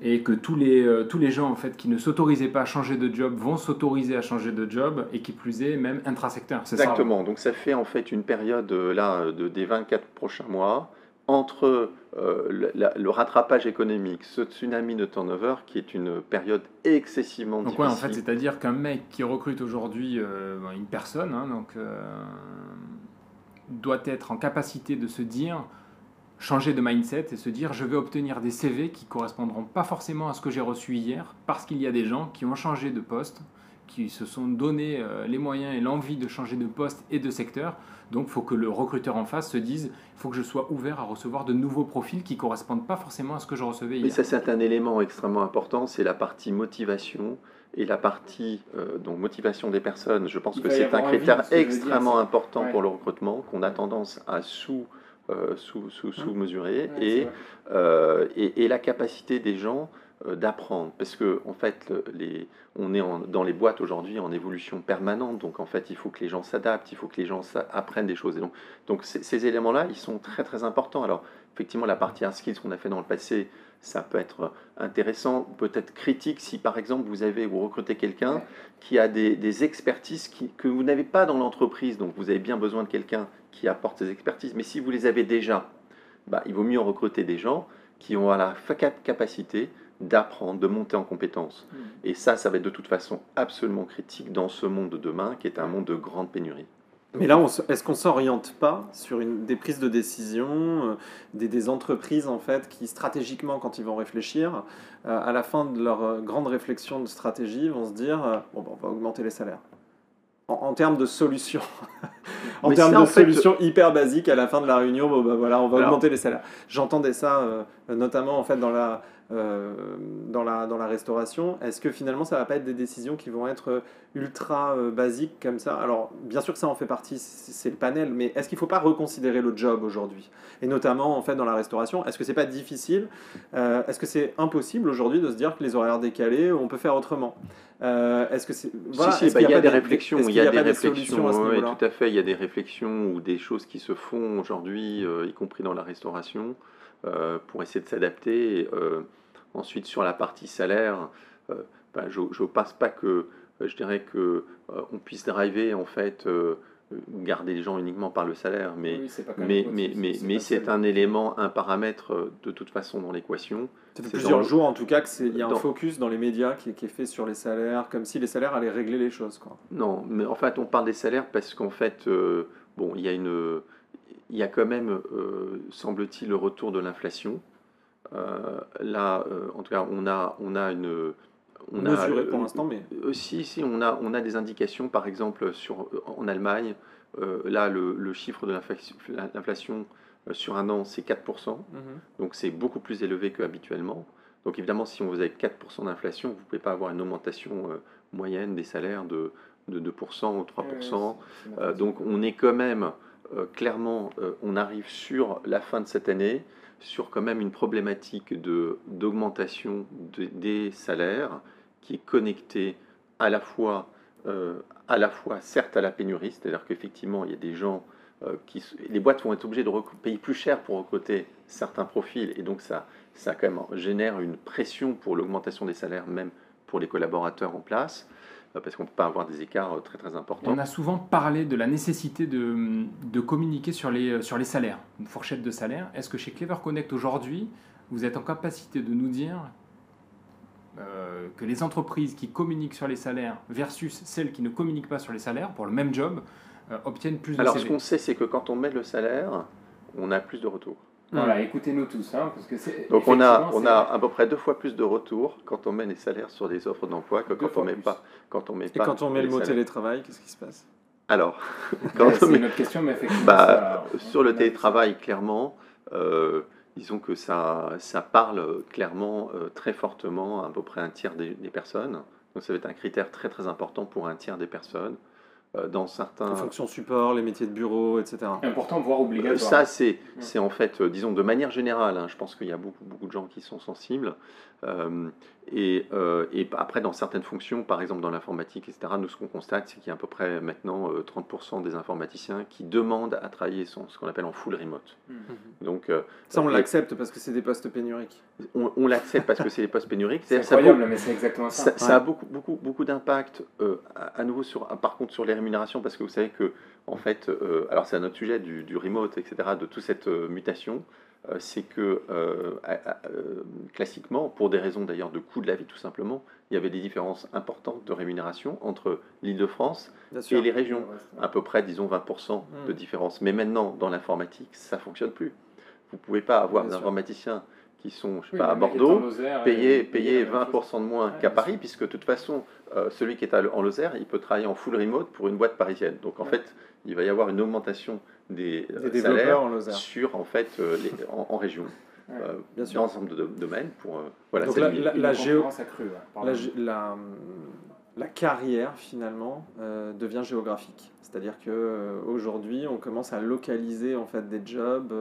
[0.02, 2.66] et que tous les, euh, tous les gens en fait qui ne s'autorisaient pas à
[2.66, 6.62] changer de job vont s'autoriser à changer de job et qui plus est même intrasecteur.
[6.66, 7.24] Ça Exactement.
[7.24, 10.92] Donc ça fait en fait une période euh, là de, des 24 prochains mois
[11.28, 16.64] entre euh, le, la- le rattrapage économique, ce tsunami de turnover qui est une période
[16.84, 18.10] excessivement Donc ouais, difficile.
[18.10, 21.98] en fait, c'est-à-dire qu'un mec qui recrute aujourd'hui euh, une personne, hein, donc euh,
[23.70, 25.64] doit être en capacité de se dire,
[26.44, 30.28] changer de mindset et se dire, je vais obtenir des CV qui correspondront pas forcément
[30.28, 32.92] à ce que j'ai reçu hier, parce qu'il y a des gens qui ont changé
[32.92, 33.42] de poste,
[33.88, 37.30] qui se sont donné euh, les moyens et l'envie de changer de poste et de
[37.32, 37.78] secteur.
[38.12, 40.70] Donc, il faut que le recruteur en face se dise, il faut que je sois
[40.72, 43.96] ouvert à recevoir de nouveaux profils qui correspondent pas forcément à ce que je recevais
[43.96, 44.12] Mais hier.
[44.14, 47.38] ça, c'est un élément extrêmement important, c'est la partie motivation
[47.76, 50.28] et la partie euh, donc motivation des personnes.
[50.28, 52.72] Je pense Il que c'est un envie, critère ce extrêmement important Ouais.
[52.72, 54.86] pour le recrutement qu'on a tendance à sous,
[55.56, 57.34] sous, sous, sous mesurer Ouais, c'est et, vrai.
[57.72, 59.90] euh, et, et la capacité des gens
[60.26, 60.92] euh, d'apprendre.
[60.98, 65.40] Parce que en fait, les, on est en- dans les boîtes aujourd'hui en évolution permanente,
[65.40, 68.08] donc en fait, il faut que les gens s'adaptent, il faut que les gens apprennent
[68.08, 68.38] des choses.
[68.38, 68.52] Et donc,
[68.88, 71.04] donc ces, ces éléments-là, ils sont très très importants.
[71.04, 73.50] Alors, effectivement, la partie hard skills qu'on a fait dans le passé,
[73.82, 78.42] ça peut être intéressant, peut-être critique si par exemple vous avez vous recrutez quelqu'un
[78.80, 82.40] qui a des, des expertises qui- que vous n'avez pas dans l'entreprise, donc vous avez
[82.40, 84.54] bien besoin de quelqu'un qui apporte ces expertises.
[84.56, 85.70] Mais si vous les avez déjà,
[86.28, 87.68] bah, il vaut mieux en recruter des gens
[88.00, 88.56] qui ont la
[89.04, 89.70] capacité
[90.02, 91.68] d'apprendre, de monter en compétences.
[91.72, 91.78] Mm.
[92.04, 95.36] Et ça, ça va être de toute façon absolument critique dans ce monde de demain,
[95.40, 96.66] qui est un monde de grande pénurie.
[97.16, 97.40] Mais là,
[97.70, 100.94] est-ce qu'on s'oriente pas sur une, des prises de décision, euh,
[101.36, 104.64] des, des entreprises en fait qui stratégiquement, quand ils vont réfléchir,
[105.06, 108.40] euh, à la fin de leur euh, grande réflexion de stratégie, vont se dire euh,
[108.56, 109.60] bon, bah, on va augmenter les salaires.
[110.48, 111.62] En, en termes de solutions,
[112.64, 114.78] en Mais termes ça, de en fait, solutions hyper basiques, à la fin de la
[114.78, 116.42] réunion, bon, bah, voilà, on va Alors- augmenter les salaires.
[116.68, 119.02] J'entendais ça euh, notamment en fait dans la
[119.32, 119.74] euh,
[120.28, 121.58] dans la dans la restauration.
[121.62, 123.82] Est-ce que finalement ça va pas être des décisions qui vont être
[124.16, 125.76] ultra euh, basiques comme ça?
[125.76, 128.60] Alors bien sûr que ça en fait partie, c'est le panel, mais est-ce qu'il ne
[128.60, 130.30] faut pas reconsidérer le job aujourd'hui?
[130.62, 133.08] Et notamment en fait dans la restauration, est-ce que c'est pas difficile
[133.54, 136.78] Euh, Est-ce que c'est impossible aujourd'hui de se dire que les horaires décalés, on peut
[136.78, 137.36] faire autrement?
[137.82, 140.40] Est-ce que c'est voilà, si, si, est-ce bah, qu'il y a des réflexions, il y
[140.40, 143.38] a des réflexions, à ouais, tout à fait, il y a des réflexions ou des
[143.38, 146.56] choses qui se font aujourd'hui, y compris dans la restauration,
[147.48, 148.68] pour essayer de s'adapter.
[148.74, 149.02] Euh,
[149.54, 151.10] ensuite, sur la partie salaire,
[151.50, 151.56] euh,
[151.94, 153.08] bah, je ne passe pas que,
[153.62, 156.56] euh, je dirais que euh, on puisse driver en fait, euh,
[157.10, 160.14] garder les gens uniquement par le salaire, mais Oui, c'est pas comme mais, mais, mais,
[160.14, 163.68] c'est mais c'est un élément, un paramètre euh, de toute façon dans l'équation.
[163.96, 165.98] Ça fait C'est plusieurs dans- jours en tout cas qu'il y a un dans- focus
[166.00, 168.54] dans les médias qui, est- qui est fait sur les salaires, comme si les salaires
[168.54, 169.38] allaient régler les choses.
[169.40, 169.58] Quoi.
[169.72, 173.08] Non, mais en fait, on parle des salaires parce qu'en fait, euh, bon, il y
[173.08, 173.62] a une,
[174.30, 177.42] il y a quand même, euh, semble-t-il, le retour de l'inflation.
[178.14, 181.14] Euh, là, euh, en tout cas, on a, on a une,
[181.72, 182.84] on a, Mesuré pour euh, l'instant, mais
[183.14, 186.76] si, si, on a, on a des indications, par exemple, sur, en Allemagne,
[187.20, 189.86] euh, là, le, le chiffre de l'inflation-
[190.30, 191.58] euh, sur un an, c'est 4%.
[191.74, 191.82] Mhm.
[192.20, 194.06] Donc c'est beaucoup plus élevé qu'habituellement.
[194.46, 197.70] Donc évidemment, si on vous avez 4% d'inflation, vous ne pouvez pas avoir une augmentation
[197.72, 197.78] euh,
[198.12, 199.32] moyenne des salaires de,
[199.68, 201.16] de 2% ou 3%.
[201.60, 202.92] Euh, donc on est quand même
[203.54, 206.44] clairement, euh, on arrive sur la fin de cette année
[206.80, 208.34] sur quand même une problématique
[208.88, 209.86] d'augmentation
[210.18, 211.40] des salaires
[211.82, 212.76] qui est connectée
[213.20, 213.90] à la fois,
[214.90, 217.86] à la fois certes à la pénurie, c'est-à-dire qu'effectivement il y a des gens
[218.48, 222.44] qui, les boîtes vont être obligées de payer plus cher pour recruter certains profils et
[222.44, 226.32] donc ça, ça quand même génère une pression pour l'augmentation des salaires même
[226.68, 228.10] pour les collaborateurs en place.
[228.56, 230.52] Euh, parce qu'on ne peut pas avoir des écarts euh, très très importants.
[230.52, 234.46] On a souvent parlé de la nécessité de, de communiquer sur les, euh, sur les
[234.46, 235.90] salaires, une fourchette de salaire.
[235.96, 237.50] Est-ce que chez Clever Connect aujourd'hui,
[237.90, 239.38] vous êtes en capacité de nous dire
[241.36, 245.14] que les entreprises qui communiquent sur les salaires versus celles qui ne communiquent pas sur
[245.14, 246.24] les salaires pour le même job
[246.86, 249.46] obtiennent plus de Alors ce qu'on sait, c'est que quand on met le salaire,
[249.96, 250.78] on a plus de retours.
[251.14, 252.14] Voilà, écoutez-nous tous.
[252.16, 254.84] Hein, parce que Donc on a, on a à peu près deux fois plus de
[254.84, 258.04] retours quand on met les salaires sur des offres d'emploi que quand on, met pas,
[258.30, 260.66] quand on met Et quand on met le mot télétravail, qu'est-ce qui se passe?
[261.08, 261.38] Alors,
[261.98, 263.26] quand c'est une autre question, mais effectivement.
[263.26, 265.56] Bah, sur le télétravail, clairement,
[265.92, 266.42] euh,
[266.78, 271.16] disons que ça, ça parle clairement euh, très fortement à, à peu près un tiers
[271.16, 272.02] des, des personnes.
[272.34, 274.96] Donc ça va être un critère très très important pour un tiers des personnes.
[275.56, 276.32] Euh, dans certains...
[276.32, 278.18] Les fonctions support, les métiers de bureau, etc.
[278.42, 279.40] Important, voire obligatoire.
[279.40, 282.52] Ça, c'est, c'est en fait, euh, disons, de manière générale, hein, je pense qu'il y
[282.52, 284.16] a beaucoup, beaucoup de gens qui sont sensibles.
[284.64, 285.10] Euh,
[285.52, 285.86] et,
[286.32, 289.76] et, après, dans certaines fonctions, par exemple dans l'informatique, etc., nous, ce qu'on constate, c'est
[289.76, 293.90] qu'il y a à peu près maintenant 30% des informaticiens qui demandent à travailler son,
[293.90, 294.98] ce qu'on appelle en full remote.
[295.10, 295.14] Mmh.
[295.62, 295.92] Donc,
[296.30, 298.24] ça, on l'accepte parce que c'est des postes pénuriques.
[298.56, 300.24] On, l'accepte parce que c'est des postes pénuriques.
[300.24, 301.78] C'est incroyable, mais c'est exactement ça.
[301.78, 303.44] Ça, a beaucoup, beaucoup, beaucoup d'impact,
[303.96, 306.54] à, à, nouveau, sur, par contre, sur les rémunération parce que vous savez que,
[306.88, 310.28] en fait, euh, alors c'est un autre sujet du, remote, etc., de toute cette euh,
[310.30, 310.84] mutation,
[311.30, 312.02] euh, c'est que
[313.74, 316.70] classiquement, pour des raisons d'ailleurs de coût de la vie tout simplement, il y avait
[316.70, 319.92] des différences importantes de rémunération entre l'Île-de-France
[320.32, 320.86] et les régions,
[321.20, 322.76] à peu près, disons, 20% de hmm.
[322.76, 323.22] différence.
[323.22, 325.34] Mais maintenant, dans l'informatique, ça fonctionne plus.
[325.92, 327.44] Vous pouvez pas avoir des informaticiens
[327.84, 329.02] qui sont je sais pas, à Bordeaux,
[329.44, 332.44] payer, payer 20% de moins qu'à Paris, puisque de toute façon,
[332.76, 335.58] euh, celui qui est en Lozère, il peut travailler en full remote pour une boîte
[335.58, 335.98] parisienne.
[336.02, 340.24] Donc en fait, il va y avoir une augmentation des, euh, salaires en sur en
[340.24, 341.66] fait euh, les, en, région.
[342.56, 342.76] Bien sûr.
[342.76, 345.46] dans l'ensemble de domaines pour voilà Donc la, la, la, géo,
[346.58, 346.98] la,
[347.96, 349.46] la, carrière finalement
[349.98, 350.92] devient géographique.
[351.02, 354.94] C'est-à-dire que aujourd'hui on commence à localiser en fait des jobs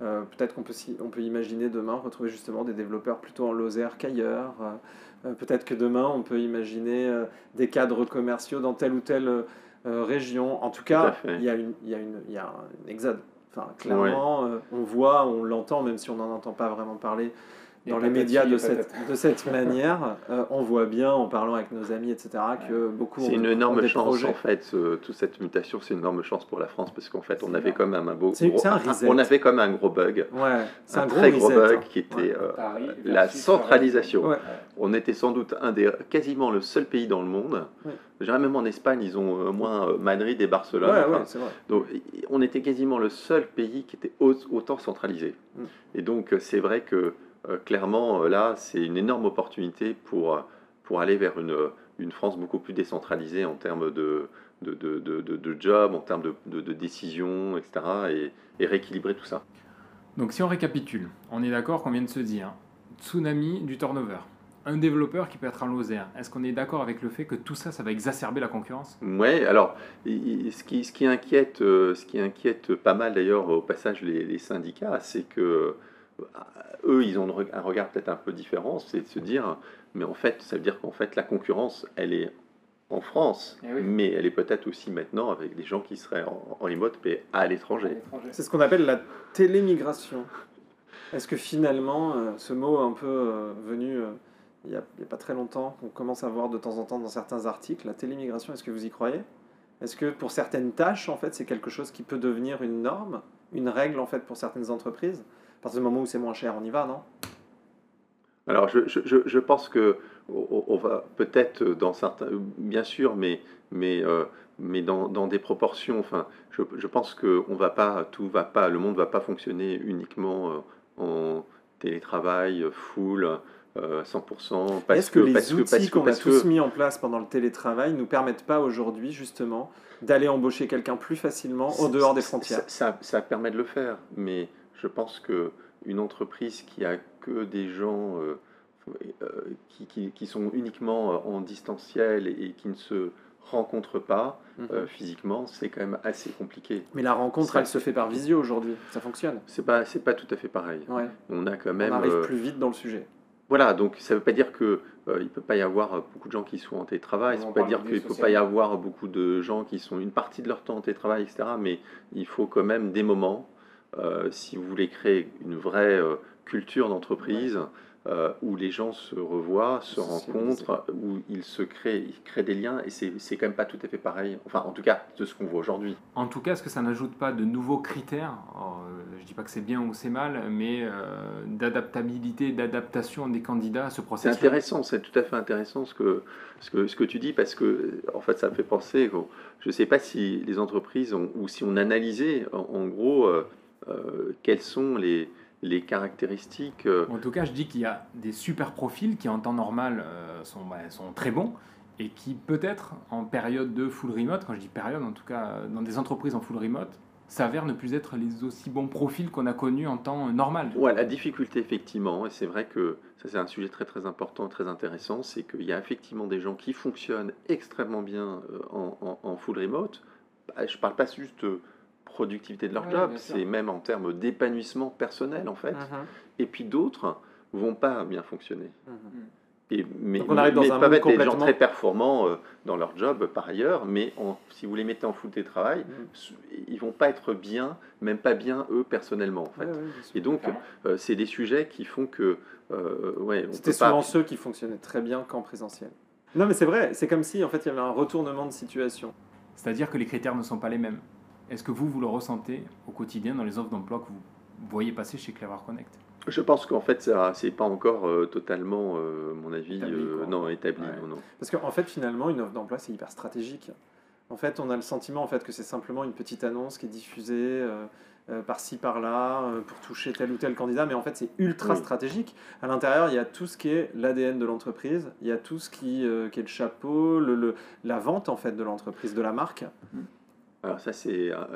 [0.00, 3.98] euh, peut-être qu'on peut, on peut imaginer demain retrouver justement des développeurs plutôt en Lozère
[3.98, 4.54] qu'ailleurs.
[5.26, 7.24] Euh, peut-être que demain on peut imaginer euh,
[7.56, 9.44] des cadres commerciaux dans telle ou telle
[9.84, 10.62] région.
[10.62, 12.88] En tout cas, il y, a une, il, y a une, il y a un
[12.88, 13.20] exode.
[13.50, 17.32] Enfin, clairement, on voit, on l'entend, même si on n'en entend pas vraiment parler,
[17.86, 21.72] dans les médias de cette, de cette manière, euh, on voit bien en parlant avec
[21.72, 22.30] nos amis, etc.,
[22.68, 23.20] que beaucoup.
[23.20, 26.66] C'est une énorme chance en fait, toute cette mutation, c'est une énorme chance pour la
[26.66, 28.32] France parce qu'en fait, on avait quand même un beau.
[29.06, 30.26] on avait comme un gros bug.
[30.32, 30.40] Ouais,
[30.94, 32.52] un, un très gros bug qui était euh,
[33.04, 34.30] la centralisation.
[34.76, 37.66] On était sans doute un des, quasiment le seul pays dans le monde.
[38.20, 41.24] Même en Espagne, ils ont au moins euh, Madrid et Barcelone.
[41.68, 41.86] donc,
[42.30, 45.34] on était quasiment le seul pays qui était autant centralisé.
[45.56, 45.62] Mm.
[45.94, 47.14] Et donc, c'est vrai que
[47.64, 50.40] clairement, euh, là, c'est une énorme opportunité pour, euh,
[50.84, 51.56] pour aller vers une,
[51.98, 54.28] une France beaucoup plus décentralisée en termes de,
[54.62, 57.80] de, de, de, job, en termes de, de, décision, etc.
[58.10, 59.44] Et, et, rééquilibrer tout ça.
[60.16, 62.52] Donc si on récapitule, on est d'accord qu'on vient de se dire
[63.00, 64.18] tsunami du turnover.
[64.66, 67.36] Un développeur qui peut être en Lozère, est-ce qu'on est d'accord avec le fait que
[67.36, 68.98] tout ça, ça va exacerber la concurrence?
[69.00, 74.02] Oui, alors ce qui, ce, qui inquiète, ce qui inquiète pas mal d'ailleurs au passage
[74.02, 75.76] les, les syndicats, c'est que
[76.84, 79.58] eux, ils ont un regard peut-être un peu différent, c'est de se dire,
[79.94, 82.32] mais en fait, ça veut dire qu'en fait, la concurrence, elle est
[82.90, 86.56] en France, eh mais elle est peut-être aussi maintenant avec des gens qui seraient en,
[86.60, 87.98] remote, mais à l'étranger.
[88.30, 89.00] C'est ce qu'on appelle la
[89.34, 90.24] télémigration.
[91.12, 94.10] Est-ce que finalement, euh, ce mot un peu euh, venu euh,
[94.64, 96.98] il n'y a, a, pas très longtemps, qu'on commence à voir de temps en temps
[96.98, 99.20] dans certains articles, la télémigration, est-ce que vous y croyez?
[99.80, 103.22] Est-ce que pour certaines tâches, en fait, c'est quelque chose qui peut devenir une norme,
[103.52, 105.24] une règle, en fait, pour certaines entreprises?
[105.58, 107.00] À partir du moment où c'est moins cher, on y va, non?
[108.46, 113.40] Alors, je, je, je, pense que on va peut-être dans certains, bien sûr, mais,
[113.70, 114.24] mais, euh,
[114.58, 115.98] mais dans, dans, des proportions.
[115.98, 119.20] Enfin, je, je pense que on va pas, tout va pas, le monde va pas
[119.20, 120.58] fonctionner uniquement euh,
[120.96, 121.46] en
[121.78, 123.38] télétravail, full.
[123.76, 124.82] 100%.
[124.90, 128.06] Euh, Est-ce que, les outils qu'on a tous mis en place pendant le télétravail nous
[128.06, 129.70] permettent pas aujourd'hui justement
[130.02, 132.62] d'aller embaucher quelqu'un plus facilement en dehors des frontières?
[132.66, 135.52] ça, ça, permet de le faire, mais je pense que
[135.84, 138.38] une entreprise qui a que des gens, euh,
[139.68, 143.12] qui, qui, qui, sont uniquement en distanciel et qui ne se
[143.50, 144.88] rencontre pas euh, mhm.
[144.88, 146.82] physiquement, c'est quand même assez compliqué.
[146.94, 149.40] Mais la rencontre, elle se fait par visio aujourd'hui, ça fonctionne.
[149.46, 150.80] C'est pas, c'est pas tout à fait pareil.
[151.30, 151.92] On a quand même.
[151.92, 153.06] On arrive euh, plus vite dans le sujet.
[153.48, 156.28] Voilà, donc ça ne veut pas dire que euh, il peut pas y avoir beaucoup
[156.28, 157.38] de gens qui sont en télétravail.
[157.38, 159.78] Ça ne veut pas dire qu'il ne peut pas y avoir beaucoup de gens qui
[159.78, 161.48] sont une partie de leur temps en télétravail, etc.
[161.58, 161.80] Mais
[162.12, 163.48] il faut quand même des moments,
[164.30, 166.00] si vous voulez créer une vraie
[166.44, 167.58] culture d'entreprise.
[168.08, 172.54] Euh, où les gens se revoient, se rencontrent, où ils se créent, ils créent des
[172.54, 175.26] liens, et c'est quand même pas tout à fait pareil, enfin en tout cas de
[175.26, 175.94] ce qu'on voit aujourd'hui.
[176.14, 178.32] En tout cas, est-ce que ça n'ajoute pas de nouveaux critères?
[179.20, 180.90] Je dis pas que c'est bien ou c'est mal, mais euh,
[181.48, 185.92] d'adaptabilité, d'adaptation des candidats à ce processus C'est intéressant, c'est tout à fait intéressant ce
[185.92, 186.22] que,
[186.60, 189.10] ce, que, ce que tu dis, parce que en fait ça me fait penser,
[189.60, 193.46] je ne sais pas si les entreprises, ont, ou si on analysait en, gros euh,
[194.42, 195.30] quels sont les
[195.62, 196.86] les caractéristiques.
[196.86, 199.52] Euh, en tout cas, je dis qu'il y a des super profils qui en temps
[199.52, 201.52] normal euh, sont, bah, sont très bons
[201.98, 205.62] et qui peut-être en période de full remote, quand je dis période, en tout cas
[205.68, 209.46] dans des entreprises en full remote, s'avèrent ne plus être les aussi bons profils qu'on
[209.46, 210.70] a connus en temps normal.
[210.76, 214.46] Ouais, la difficulté effectivement, et c'est vrai que ça c'est un sujet très très important,
[214.46, 219.18] très intéressant, c'est qu'il y a effectivement des gens qui fonctionnent extrêmement bien euh, en,
[219.24, 220.04] en, full remote.
[220.46, 221.44] Bah, je ne parle pas juste
[222.08, 225.72] productivité de leur job, c'est même en termes d'épanouissement personnel en fait.
[225.72, 226.04] Uh-huh.
[226.38, 227.20] Et puis d'autres
[227.52, 228.70] vont pas bien fonctionner.
[228.88, 229.22] Uh-huh.
[229.70, 232.96] Et, mais, on arrive dans un peuvent être des gens très performants euh, dans leur
[232.96, 234.14] job par ailleurs, mais
[234.48, 236.62] si vous les mettez en full télétravail, mm.
[236.68, 239.68] ils vont pas être bien, même pas bien eux personnellement en fait.
[240.14, 240.42] et donc
[240.86, 242.38] euh, c'est des sujets qui font que
[242.70, 245.90] euh, ouais, c'était souvent ceux qui fonctionnaient très bien qu'en présentiel.
[246.34, 248.52] Non mais c'est vrai, c'est comme si en fait il y avait un retournement de
[248.52, 249.12] situation.
[249.54, 251.00] C'est-à-dire que les critères ne sont pas les mêmes.
[251.50, 254.92] Est-ce que vous, vous le ressentez au quotidien dans les offres d'emploi que vous voyez
[254.92, 255.98] passer chez Clever Connect?
[256.26, 260.26] Je pense qu'en fait, ça c'est pas encore euh, totalement, euh, mon avis, établi, euh,
[260.26, 260.82] non établi.
[261.08, 263.70] Non, Parce qu'en fait, finalement, une offre d'emploi, c'est hyper stratégique.
[264.28, 266.84] En fait, on a le sentiment en fait que c'est simplement une petite annonce qui
[266.84, 267.66] est diffusée
[268.46, 272.36] par-ci par-là pour toucher tel ou tel candidat, mais en fait, c'est ultra stratégique.
[272.60, 275.38] À l'intérieur, il y a tout ce qui est l'ADN de l'entreprise, il y a
[275.38, 279.22] tout ce qui, qui est le chapeau, le, la vente en fait de l'entreprise, de
[279.22, 279.64] la marque.
[279.94, 280.00] Mm.
[280.62, 281.48] Alors ça, c'est un,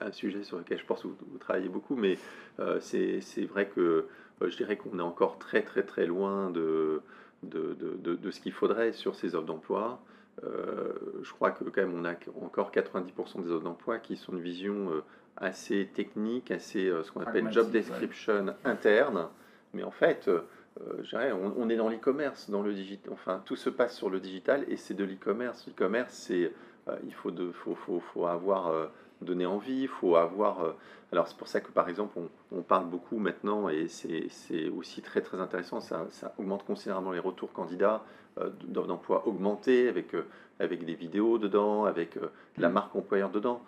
[0.00, 2.16] un, sujet sur lequel je pense que vous, travaillez beaucoup, mais
[2.60, 4.06] euh, c'est vrai que
[4.40, 7.02] euh, je dirais qu'on est encore très très très loin de,
[7.42, 10.00] de, de, de ce qu'il faudrait sur ces offres d'emploi.
[10.44, 14.32] Euh, je crois que quand même on a encore 90% des offres d'emploi qui sont
[14.32, 14.92] une vision
[15.36, 19.28] assez technique, assez ce qu'on appelle job description interne,
[19.74, 20.30] mais en fait,
[21.02, 24.08] je dirais, on, on, est dans l'e-commerce, dans le digital, enfin tout se passe sur
[24.08, 25.66] le digital et c'est de l'e-commerce.
[25.66, 26.52] L'e-commerce, c'est
[27.04, 28.86] il faut, de, faut, faut, faut avoir euh,
[29.22, 30.62] donné envie, il faut avoir...
[30.62, 30.72] Euh,
[31.12, 32.18] alors c'est pour ça que par exemple
[32.52, 37.52] on, parle beaucoup maintenant et c'est aussi très très intéressant, ça, augmente considérablement les retours
[37.52, 38.02] candidats
[38.66, 40.14] d'emploi augmentés avec,
[40.60, 42.18] avec des vidéos dedans, avec
[42.58, 43.62] la marque employeur dedans.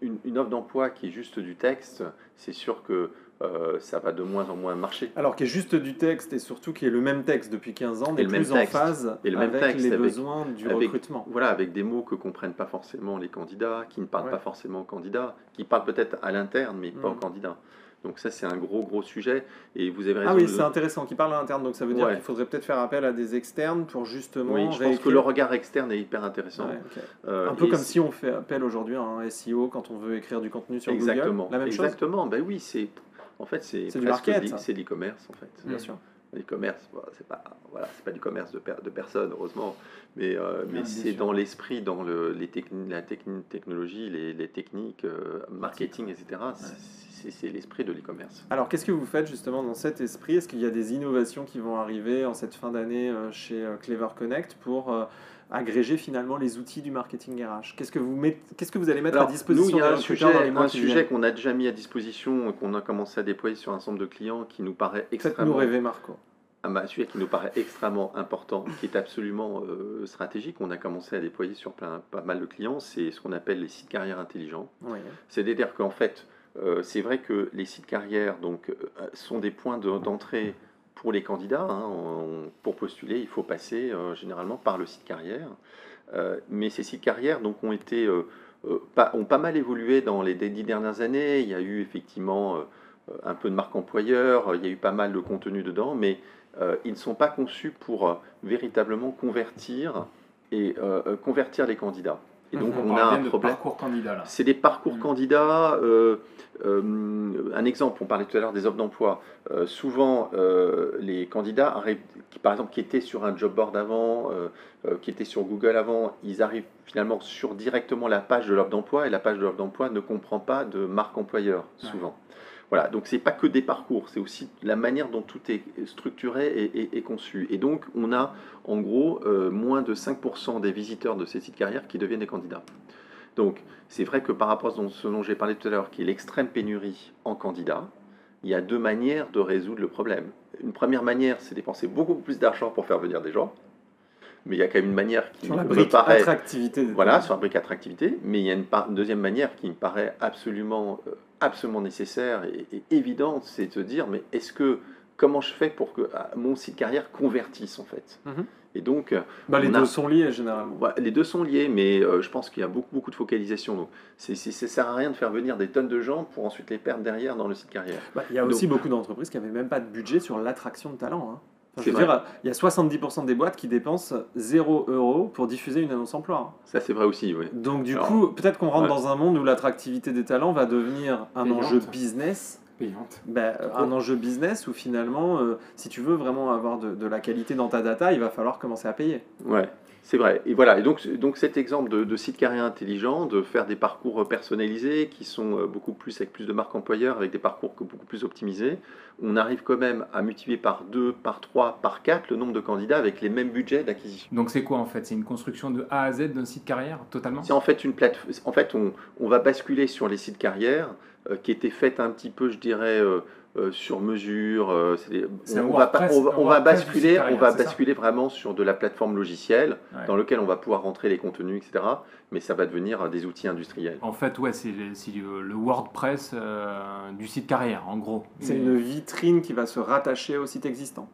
[0.00, 2.02] Une, offre d'emploi qui est juste du texte,
[2.36, 5.12] c'est sûr que euh, ça va de moins en moins marcher.
[5.14, 7.72] Alors qu'il y juste du texte et surtout qu'il y ait le même texte depuis
[7.72, 11.24] 15 ans, mais plus en phase et le avec même texte, les besoins du recrutement.
[11.30, 14.80] Voilà, avec des mots que comprennent pas forcément les candidats, qui ne parlent pas forcément
[14.80, 17.20] aux candidats, qui parlent peut-être à l'interne, mais pas aux mm.
[17.20, 17.58] candidats.
[18.04, 19.44] Donc ça, c'est un gros, gros sujet.
[19.74, 20.30] Et vous avez raison.
[20.32, 21.62] Ah oui, c'est intéressant, qui parle à l'interne.
[21.62, 24.54] Donc ça veut dire qu'il faudrait peut-être faire appel à des externes pour justement...
[24.54, 26.68] Oui, je pense que le regard externe est hyper intéressant.
[27.26, 30.16] Euh, un peu comme si on fait appel aujourd'hui à un SEO quand on veut
[30.16, 31.44] écrire du contenu sur Exactement.
[31.44, 31.52] Google.
[31.52, 32.26] La même Exactement.
[32.26, 32.88] Ben oui, c'est
[33.38, 34.00] en fait, c'est c'est
[34.72, 35.50] l'e-commerce en fait.
[35.64, 35.98] Bien sûr.
[36.34, 39.76] L'e-commerce, c'est pas voilà, c'est pas du commerce de, de personnes heureusement,
[40.16, 42.50] mais euh, mais c'est dans l'esprit, dans le, les
[42.88, 46.40] la technologie, les, les techniques, euh, marketing, etc.
[47.30, 48.46] C'est l'esprit de l'e-commerce.
[48.50, 50.36] Alors, qu'est-ce que vous faites justement dans cet esprit?
[50.36, 53.66] Est-ce qu'il y a des innovations qui vont arriver en cette fin d'année euh, chez
[53.80, 54.94] Clever Connect pour
[55.50, 58.20] agréger finalement les outils du marketing RH Qu'est-ce que vous,
[58.56, 61.06] qu'est-ce que vous allez mettre à disposition Nous, il y a un sujet, un sujet
[61.06, 64.06] qu'on a déjà mis à disposition, qu'on a commencé à déployer sur un ensemble de
[64.06, 65.52] clients qui nous paraît extrêmement...
[65.52, 66.16] nous rêver, Marco.
[66.64, 70.56] Un bah, sujet qui nous paraît extrêmement important, qui est absolument euh, stratégique.
[70.60, 72.80] On a commencé à déployer sur plein, pas mal de clients.
[72.80, 74.68] C'est ce qu'on appelle les sites carrières intelligents.
[75.28, 78.74] C'est-à-dire qu'en fait, euh, c'est vrai que les sites carrières donc, euh,
[79.12, 80.54] sont des points d'entrée
[80.98, 81.92] pour les candidats, hein,
[82.62, 85.48] pour postuler, il faut passer euh, généralement par le site carrière.
[86.12, 88.26] Euh, mais ces sites carrières donc, ont, été, euh,
[88.94, 91.40] pas, ont pas mal évolué dans les dix dernières années.
[91.40, 92.64] Il y a eu effectivement
[93.22, 96.18] un peu de marque employeur, il y a eu pas mal de contenu dedans, mais
[96.84, 100.06] ils ne sont pas conçus pour véritablement convertir
[100.50, 100.74] et
[101.22, 102.20] convertir les candidats.
[102.52, 103.56] Et donc on, a un problème.
[104.24, 105.00] C'est des parcours Mm.
[105.00, 105.74] candidats.
[105.82, 106.16] euh,
[106.64, 109.22] euh, un exemple, on parlait tout à l'heure des offres d'emploi.
[109.50, 110.30] Euh, souvent,
[110.98, 114.30] les candidats arrivent, qui, par exemple, qui étaient sur un job board avant,
[115.02, 119.06] qui étaient sur Google avant, ils arrivent finalement sur directement la page de l'offre d'emploi
[119.06, 121.88] et la page de l'offre d'emploi ne comprend pas de marque employeur, Ouais.
[122.70, 126.70] Voilà, donc c'est pas que des parcours, c'est aussi la manière dont tout est structuré
[126.74, 127.46] et conçu.
[127.50, 131.56] Et donc, on a en gros euh, moins de 5% des visiteurs de ces sites
[131.56, 132.62] carrières qui deviennent des candidats.
[133.36, 136.02] Donc, c'est vrai que par rapport à ce dont j'ai parlé tout à l'heure, qui
[136.02, 137.88] est l'extrême pénurie en candidats,
[138.44, 140.26] il y a deux manières de résoudre le problème.
[140.62, 143.54] Une première manière, c'est dépenser beaucoup plus d'argent pour faire venir des gens.
[144.48, 146.84] Mais il y a quand même une manière qui Sur la me brique paraît attractivité.
[146.86, 149.68] voilà, sur la brique attractivité, mais il y a une, par- une deuxième manière qui
[149.68, 154.52] me paraît absolument, euh, absolument nécessaire et, et évidente, c'est de se dire, mais est-ce
[154.52, 154.78] que,
[155.18, 158.18] comment je fais pour que ah, mon site carrière convertisse en fait?
[158.24, 158.44] Mhm.
[158.74, 160.76] Et donc, euh, Bah, les a- deux sont liés généralement.
[160.98, 163.74] les deux sont liés, mais euh, je pense qu'il y a beaucoup, beaucoup de focalisation.
[163.74, 166.44] Donc, c'est, c'est- ça sert à rien de faire venir des tonnes de gens pour
[166.46, 168.00] ensuite les perdre derrière dans le site carrière.
[168.14, 170.38] Bah, il y a Donc- aussi beaucoup d'entreprises qui n'avaient même pas de budget sur
[170.38, 171.30] l'attraction de talents.
[171.34, 171.40] hein.
[171.82, 172.04] Je veux vrai.
[172.04, 176.14] dire, il y a 70% des boîtes qui dépensent 0 euros pour diffuser une annonce
[176.14, 176.54] emploi.
[176.64, 177.46] Ça, c'est vrai aussi, oui.
[177.52, 178.88] Donc du Alors, coup, peut-être qu'on rentre ouais.
[178.88, 181.64] dans un monde où l'attractivité des talents va devenir un Payante.
[181.64, 182.60] enjeu business.
[182.78, 183.20] Payante.
[183.26, 187.06] Ben, euh, un enjeu business où finalement, euh, si tu veux vraiment avoir de, de
[187.06, 189.24] la qualité dans ta data, il va falloir commencer à payer.
[189.44, 189.68] Ouais,
[190.08, 190.40] c'est vrai.
[190.46, 190.78] Et voilà.
[190.78, 195.08] Et donc, donc cet exemple de, de site carrière intelligent, de faire des parcours personnalisés
[195.08, 198.24] qui sont euh, beaucoup plus avec plus de marques employeurs, avec des parcours beaucoup plus
[198.24, 198.78] optimisés,
[199.22, 202.60] on arrive quand même à multiplier par 2, par 3, par 4 le nombre de
[202.60, 204.30] candidats avec les mêmes budgets d'acquisition.
[204.32, 205.04] Donc c'est quoi en fait?
[205.04, 207.42] C'est une construction de A à Z d'un site carrière totalement?
[207.42, 208.32] C'est en fait une plateforme.
[208.46, 210.88] En fait, on, on va basculer sur les sites carrières
[211.28, 213.20] euh, qui étaient faites un petit peu, je dirais, euh,
[213.56, 214.70] euh, sur mesure.
[214.70, 214.96] euh,
[215.56, 215.90] on, va
[216.36, 220.06] on on basculer, site on va basculer vraiment sur de la plateforme logicielle Ouais.
[220.06, 221.84] dans lequel on va pouvoir rentrer les contenus, etc.
[222.30, 223.98] Mais ça va devenir euh, des outils industriels.
[224.02, 228.24] En fait, ouais, c'est le, c'est le- le WordPress euh, du site carrière, en gros.
[228.40, 231.08] C'est une vitrine qui va se rattacher au site existant.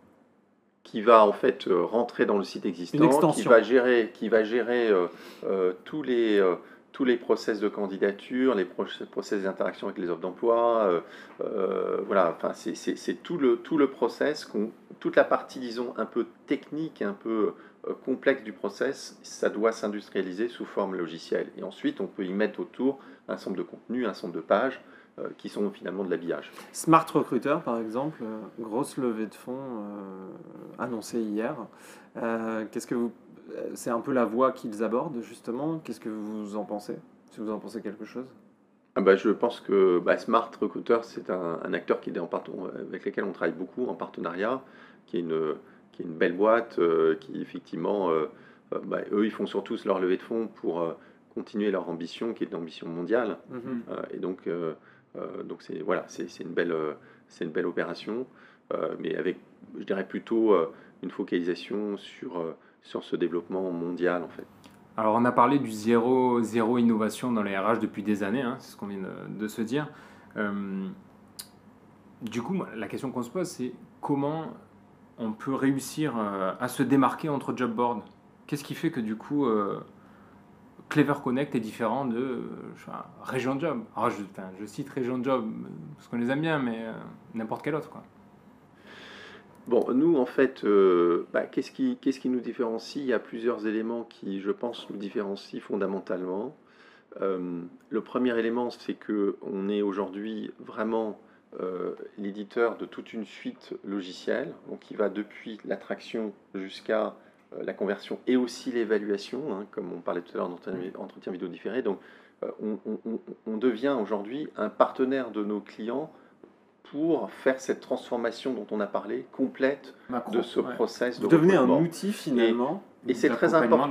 [0.83, 3.43] qui va en fait euh, rentrer dans le site existant, Une extension.
[3.43, 5.07] qui va gérer, qui va gérer euh,
[5.45, 6.57] euh, tous les euh,
[6.95, 11.01] tous les process de candidature, les proce- process d'interaction avec les offres d'emploi, euh,
[11.41, 14.49] euh, voilà, enfin c'est- tout le tout le process,
[15.01, 17.55] toute la partie disons un peu technique, un peu
[17.89, 21.49] euh, complexe du process, ça doit s'industrialiser sous forme logicielle.
[21.59, 24.81] Et ensuite, on peut y mettre autour un ensemble de contenus, un ensemble de pages
[25.39, 26.51] qui sont finalement de l'habillage.
[26.73, 28.23] Smart Recruiter, par exemple,
[28.59, 29.85] grosse levée de fonds
[30.79, 31.55] annoncée hier.
[32.71, 33.13] Qu'est-ce que vous,
[33.75, 35.79] c'est un peu la voie qu'ils abordent justement.
[35.79, 36.97] Qu'est-ce que vous en pensez
[37.31, 38.27] Si vous en pensez quelque chose?
[38.97, 42.29] Ah bah, je pense que bah, Smart Recruiter, c'est un, un acteur qui est en
[42.79, 44.63] avec lequel on travaille beaucoup en partenariat,
[45.07, 45.55] qui est une,
[45.93, 48.27] qui est une belle boîte, euh, qui effectivement, euh,
[48.73, 50.93] euh, bah, eux, ils font surtout leur levée de fonds pour euh,
[51.35, 53.39] continuer leur ambition, qui est une ambition mondiale.
[53.51, 53.83] Mhm.
[53.91, 54.75] Euh, et donc, euh,
[55.17, 56.93] euh, donc c'est voilà, c'est c'est une belle, euh,
[57.27, 58.27] c'est une belle opération,
[58.73, 59.39] euh, mais avec,
[59.77, 64.47] je dirais plutôt euh, une focalisation sur euh, sur ce développement mondial en fait.
[64.97, 68.57] Alors on a parlé du zéro, zéro innovation dans les RH depuis des années, hein,
[68.61, 69.89] c'est ce qu'on vient de, se dire.
[70.37, 70.87] Euh,
[72.23, 74.47] du coup, la question qu'on se pose, c'est comment
[75.19, 78.05] on peut réussir euh, à se démarquer entre job boards?
[78.47, 79.81] Qu'est-ce qui fait que du coup, euh,
[80.91, 82.43] Clever Connect est différent de
[82.77, 82.91] je sais
[83.23, 83.83] Région Job?
[84.61, 85.51] Je, cite Région Job
[85.97, 86.85] parce qu'on les aime bien, mais
[87.35, 87.91] n'importe quel autre.
[87.91, 88.05] Quoi.
[89.67, 92.97] Bon, nous, en fait, euh, bah, qu'est-ce qui, nous différencie?
[93.03, 96.55] Il y a plusieurs éléments qui, je pense, nous différencient fondamentalement.
[97.23, 101.19] Euh, le premier élément, c'est que on est aujourd'hui vraiment
[101.61, 107.15] euh, l'éditeur de toute une suite logicielle, donc qui va depuis l'attraction jusqu'à
[107.63, 111.47] la conversion et aussi l'évaluation, hein, comme on parlait tout à l'heure d'entretien entretien vidéo
[111.49, 111.83] différé.
[111.83, 112.01] Donc,
[112.61, 116.13] on, on- on- on devient aujourd'hui un partenaire de nos clients
[116.91, 119.95] pour faire cette transformation dont on a parlé, complète
[120.31, 120.75] de ce ouais.
[120.75, 122.83] process de Vous devenez un outil finalement.
[123.07, 123.89] Et c'est très important.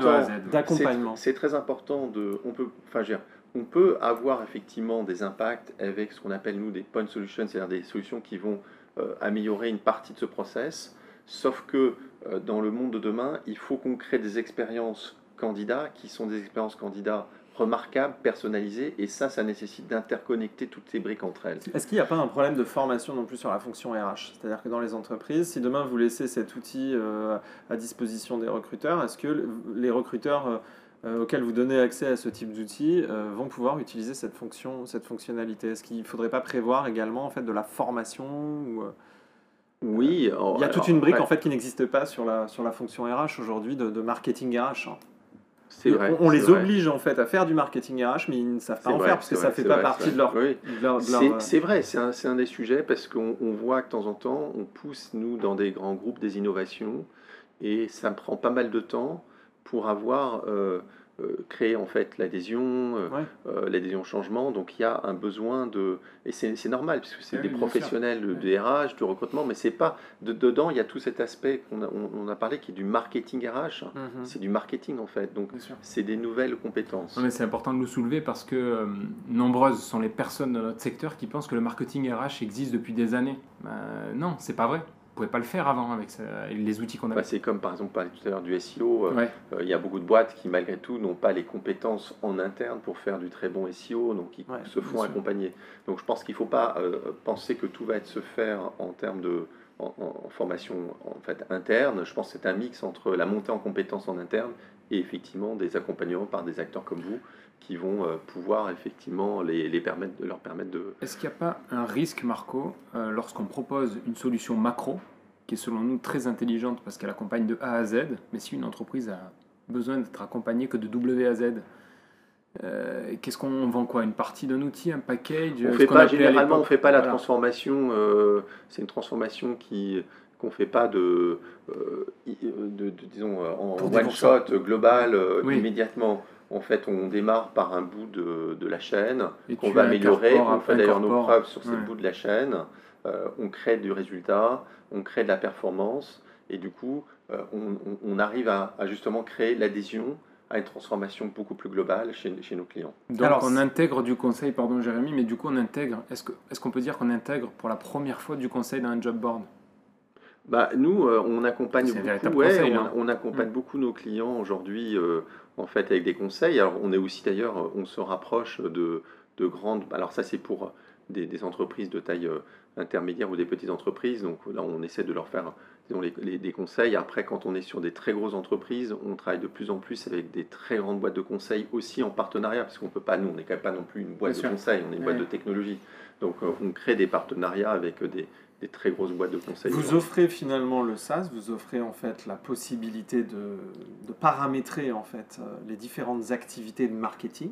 [0.52, 1.16] D'accompagnement.
[1.16, 2.40] C'est c'est très important de.
[2.46, 3.26] On peut, enfin, je veux dire,
[3.56, 7.68] on peut avoir effectivement des impacts avec ce qu'on appelle nous des point solutions, c'est-à-dire
[7.68, 8.60] des solutions qui vont
[8.98, 10.96] euh, améliorer une partie de ce process.
[11.26, 11.96] Sauf que
[12.28, 16.28] euh, dans le monde de demain, il faut qu'on crée des expériences candidats qui sont
[16.28, 21.60] des expériences candidats remarquables, personnalisées, et ça, ça nécessite d'interconnecter toutes ces briques entre elles.
[21.74, 24.34] Est-ce qu'il n'y a pas un problème de formation non plus sur la fonction RH
[24.40, 27.38] C'est-à-dire que dans les entreprises, si demain vous laissez cet outil euh,
[27.70, 30.58] à disposition des recruteurs, est-ce que le- les recruteurs euh,
[31.06, 33.04] euh, auxquels vous donnez accès à ce type d'outils
[33.36, 35.70] vont pouvoir utiliser cette fonction, cette fonctionnalité?
[35.72, 38.84] Est-ce qu'il ne faudrait pas prévoir également en fait de la formation ou,
[39.84, 42.64] Oui, Il y a toute une brique en fait qui n'existe pas sur la, sur
[42.64, 44.98] la fonction RH aujourd'hui de, de marketing RH.
[45.78, 46.16] C'est vrai.
[46.20, 46.62] On, les vrai.
[46.62, 49.08] oblige en fait à faire du marketing RH, mais ils ne savent pas en vrai,
[49.10, 50.34] faire parce que ça vrai, fait pas vrai, partie de leur.
[50.34, 51.98] de C'est leur- c'est vrai, c'est
[52.28, 55.38] un, des sujets parce qu'on on voit que de temps en temps, on pousse, nous,
[55.38, 57.06] dans des grands groupes, des innovations,
[57.62, 59.24] et ça prend pas mal de temps
[59.64, 60.82] pour avoir euh,
[61.20, 63.26] euh, créé en fait l'adhésion, euh, Ouais.
[63.48, 64.50] euh, l'adhésion au changement.
[64.52, 66.00] Donc il y a un besoin de.
[66.26, 69.70] Et c'est c'est normal, puisque c'est Oui, des professionnels de RH, de recrutement, mais c'est
[69.72, 69.98] pas.
[70.24, 72.72] de- dedans, il y a tout cet aspect qu'on a, on, on a parlé qui
[72.72, 73.86] est du marketing RH.
[73.94, 74.26] Mhm.
[74.26, 75.34] C'est du marketing en fait.
[75.34, 75.50] Donc
[75.82, 77.16] c'est des nouvelles compétences.
[77.16, 78.86] Non, mais c'est important de le soulever parce que euh,
[79.28, 82.94] nombreuses sont les personnes dans notre secteur qui pensent que le marketing RH existe depuis
[82.94, 83.38] des années.
[83.62, 83.72] Ben,
[84.16, 84.82] non, c'est pas vrai.
[85.14, 87.14] Vous pouvez pas le faire avant avec, ça- avec les outils qu'on a.
[87.14, 89.06] Bah, c'est comme par exemple, on parlait tout à l'heure du SEO.
[89.06, 89.30] euh, Ouais.
[89.54, 92.40] Euh, Il y a beaucoup de boîtes qui, malgré tout, n'ont pas les compétences en
[92.40, 95.54] interne pour faire du très bon SEO, donc qui Ouais, se font accompagner.
[95.86, 98.72] Donc je pense qu'il ne faut pas euh, penser que tout va être se faire
[98.80, 99.46] en termes de
[99.78, 102.04] en, en- en formation en fait interne.
[102.06, 104.52] Je pense que c'est un mix entre la montée en compétences en interne
[104.90, 107.20] et effectivement des accompagnements par des acteurs comme vous
[107.68, 111.36] qui vont euh, pouvoir effectivement les, les permettre de leur permettre de Est-ce qu'il n'y
[111.36, 115.00] a pas un risque, Marco, euh, lorsqu'on propose une solution macro,
[115.48, 118.56] qui est selon nous très intelligente parce qu'elle accompagne de A à Z, mais si
[118.56, 119.32] une entreprise a
[119.70, 121.54] besoin d'être accompagnée que de W à Z,
[122.64, 124.04] euh, qu'est-ce qu'on vend quoi?
[124.04, 125.66] Une partie d'un outil, un package?
[125.68, 127.12] On fait pas, généralement, on l'époque- fait pas la Voilà.
[127.14, 127.90] transformation.
[127.92, 130.04] euh, c'est une transformation qui
[130.38, 131.40] qu'on fait pas de,
[131.70, 134.10] euh, i- de, de- disons en Pour one 10%.
[134.50, 135.58] shot global Oui.
[135.58, 136.22] immédiatement.
[136.54, 140.40] En fait, on démarre par un bout de, de la chaîne Et qu'on va améliorer.
[140.40, 141.78] On fait d'ailleurs nos preuves sur ce Ouais.
[141.78, 142.56] bout de la chaîne.
[143.06, 147.42] Euh, on crée du résultat, on crée de la performance, et du coup, euh,
[148.06, 150.18] on, arrive à, à justement créer l'adhésion
[150.50, 152.94] à une transformation beaucoup plus globale chez, chez nos clients.
[153.10, 156.34] Donc Alors, on intègre du conseil, pardon Jérémy, mais du coup on intègre, est-ce que-
[156.52, 159.18] est-ce qu'on peut dire qu'on intègre pour la première fois du conseil dans un job
[159.18, 159.42] board?
[160.46, 163.54] Bah, nous, euh, on accompagne beaucoup, ouais, conseil, on, accompagne Mm.
[163.54, 165.22] beaucoup nos clients aujourd'hui, euh,
[165.58, 166.60] en fait, avec des conseils.
[166.60, 169.04] Alors, on est aussi d'ailleurs, euh, on se rapproche de,
[169.38, 169.84] de grandes.
[169.92, 170.74] Alors, ça, c'est pour
[171.10, 172.40] des, des entreprises de taille euh,
[172.78, 174.24] intermédiaire ou des petites entreprises.
[174.24, 175.54] Donc là, on essaie de leur faire
[175.90, 176.96] disons, les, les- des conseils.
[176.96, 180.08] Après, quand on est sur des très grosses entreprises, on travaille de plus en plus
[180.08, 183.30] avec des très grandes boîtes de conseils aussi en partenariat, parce qu'on peut pas, nous,
[183.30, 184.50] on n'est quand même pas non plus une boîte Bien de sûr.
[184.52, 185.78] conseil, on est une boîte de technologie.
[186.22, 188.28] Donc, euh, on crée des partenariats avec euh, des,
[188.64, 189.72] des très grosses boîtes de conseils.
[189.74, 193.58] Vous offrez finalement le SaaS, vous offrez en fait la possibilité de,
[194.08, 197.52] de paramétrer en fait euh, les différentes activités de marketing.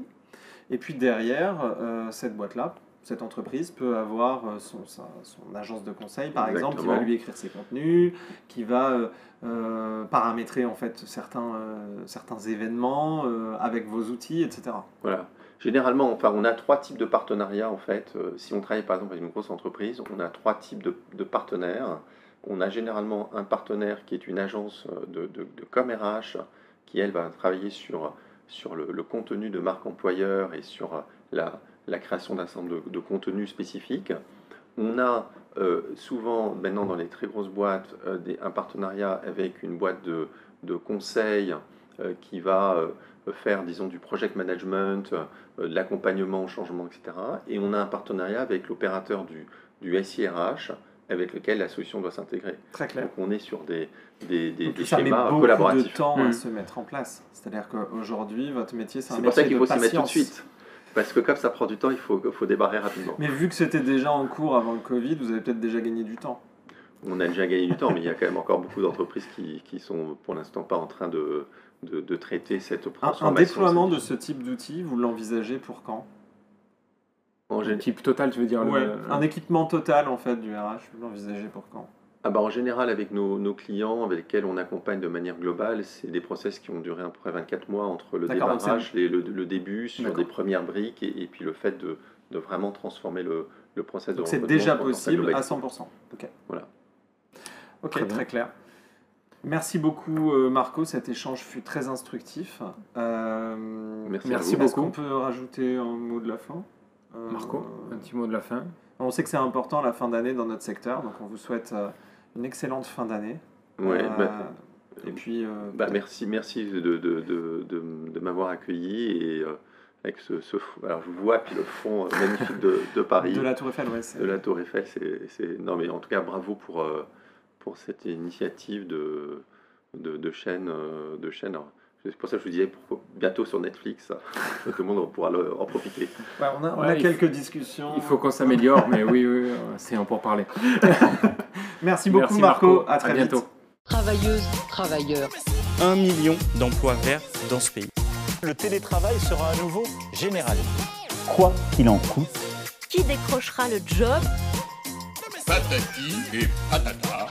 [0.70, 5.84] Et puis derrière, euh, cette boîte-là, cette entreprise peut avoir euh, son, sa- son agence
[5.84, 8.14] de conseil, par exemple, qui va lui écrire ses contenus,
[8.47, 9.08] qui va euh,
[9.43, 14.72] euh, paramétrer en fait certains, euh, certains événements euh, avec vos outils, etc.
[15.02, 15.28] Voilà.
[15.60, 18.16] Généralement, enfin, on a trois types de partenariats en fait.
[18.38, 21.24] Si on travaille par exemple avec une grosse entreprise, on a trois types de, de
[21.24, 21.99] partenaires.
[22.47, 26.38] On a généralement un partenaire qui est une agence de, de, de com RH
[26.88, 28.14] qui elle va travailler sur,
[28.47, 32.84] sur le, le contenu de marque employeur et sur la, la création d'un certain nombre
[32.86, 34.14] de, de contenus spécifiques.
[34.78, 39.64] On a euh, souvent maintenant dans les très grosses boîtes euh, des- un partenariat avec
[39.64, 40.28] une boîte de,
[40.64, 41.54] de conseil
[42.00, 47.02] euh, qui va euh, faire, disons, du project management, euh, de l'accompagnement au changement, etc.
[47.48, 49.46] Et on a un partenariat avec l'opérateur du,
[49.82, 50.72] du SIRH
[51.10, 52.56] avec lequel la solution doit s'intégrer.
[52.72, 53.04] Très clair.
[53.04, 53.90] Donc on est sur des,
[54.30, 56.34] des, des, Donc, des ça met beaucoup de temps à Mm.
[56.34, 57.26] se mettre en place.
[57.34, 59.92] C'est-à-dire qu'aujourd'hui, votre métier, c'est un C'est pour ça métier qu'il de faut s'y mettre
[59.92, 60.10] tout de patience.
[60.10, 60.46] suite.
[60.94, 63.14] Parce que comme ça prend du temps, il faut, faut débarrer rapidement.
[63.18, 66.04] Mais vu que c'était déjà en cours avant le Covid, vous avez peut-être déjà gagné
[66.04, 66.42] du temps.
[67.08, 69.26] On a déjà gagné du temps, mais il y a quand même encore beaucoup d'entreprises
[69.36, 71.46] qui, qui sont pour l'instant pas en train de,
[71.84, 76.06] de, de traiter cette Un, un déploiement de ce type d'outil, vous l'envisagez pour quand?
[77.64, 81.02] Gé- type total, tu veux dire le- Un équipement total en fait du RH, vous
[81.02, 81.89] l'envisagez pour quand?
[82.24, 85.84] Ah bah, en général, avec nos, nos clients avec lesquels on accompagne de manière globale,
[85.84, 89.09] c'est des process qui ont duré à peu près 24 mois entre le démarrage, les-
[89.09, 91.97] le, le début sur des premières briques et, et puis le fait de,
[92.32, 95.67] de vraiment transformer le, le process Donc de c'est déjà possible à globalité.
[95.84, 95.88] 100%.
[96.13, 96.28] Ok.
[96.47, 96.67] Voilà.
[97.84, 98.49] Ok, Très clair.
[99.43, 102.61] Merci beaucoup euh, Marco, cet échange fut très instructif.
[102.95, 103.55] Euh,
[104.28, 104.61] Merci, vous.
[104.63, 104.88] Est-ce beaucoup.
[104.88, 106.63] qu'on peut rajouter un mot de la fin?
[107.15, 108.65] Euh, Marco, un petit mot de la fin.
[108.99, 111.72] On sait que c'est important la fin d'année dans notre secteur, donc on vous souhaite
[111.74, 111.89] euh,
[112.36, 113.40] une excellente fin d'année.
[113.80, 114.52] Ouais, Euh, bah,
[115.08, 117.22] et puis, euh, bah, merci, merci de, de, de,
[117.68, 119.54] de, de m'avoir accueilli et euh,
[120.04, 120.34] avec ce,
[120.84, 123.34] alors je vous vois puis le fond magnifique de, de Paris.
[123.34, 124.02] de la Tour Eiffel, ouais.
[124.20, 124.86] de la Tour Eiffel,
[125.30, 126.86] c'est, non mais en tout cas bravo pour,
[127.60, 129.42] pour cette initiative de,
[129.98, 130.72] de, de chaîne,
[131.20, 131.52] de chaîne.
[131.56, 131.72] Alors,
[132.04, 134.12] c'est pour ça que je vous disais pour- bientôt sur Netflix,
[134.66, 136.10] tout le monde pourra le- en profiter.
[136.40, 137.94] Ouais, on a, on Ouais, a il quelques discussions.
[137.96, 140.46] Il faut qu'on s'améliore, mais oui, oui, oui, c'est en pour parler.
[141.82, 142.86] Merci beaucoup Marco.
[142.88, 143.48] À très bientôt.
[143.86, 145.30] Travailleuses, travailleurs.
[145.82, 147.90] Un million d'emplois verts dans ce pays.
[148.44, 150.58] Le télétravail sera à nouveau général.
[151.28, 152.28] Quoi qu'il en coûte.
[152.90, 154.22] Qui décrochera le job?
[155.46, 157.31] Patati et patata.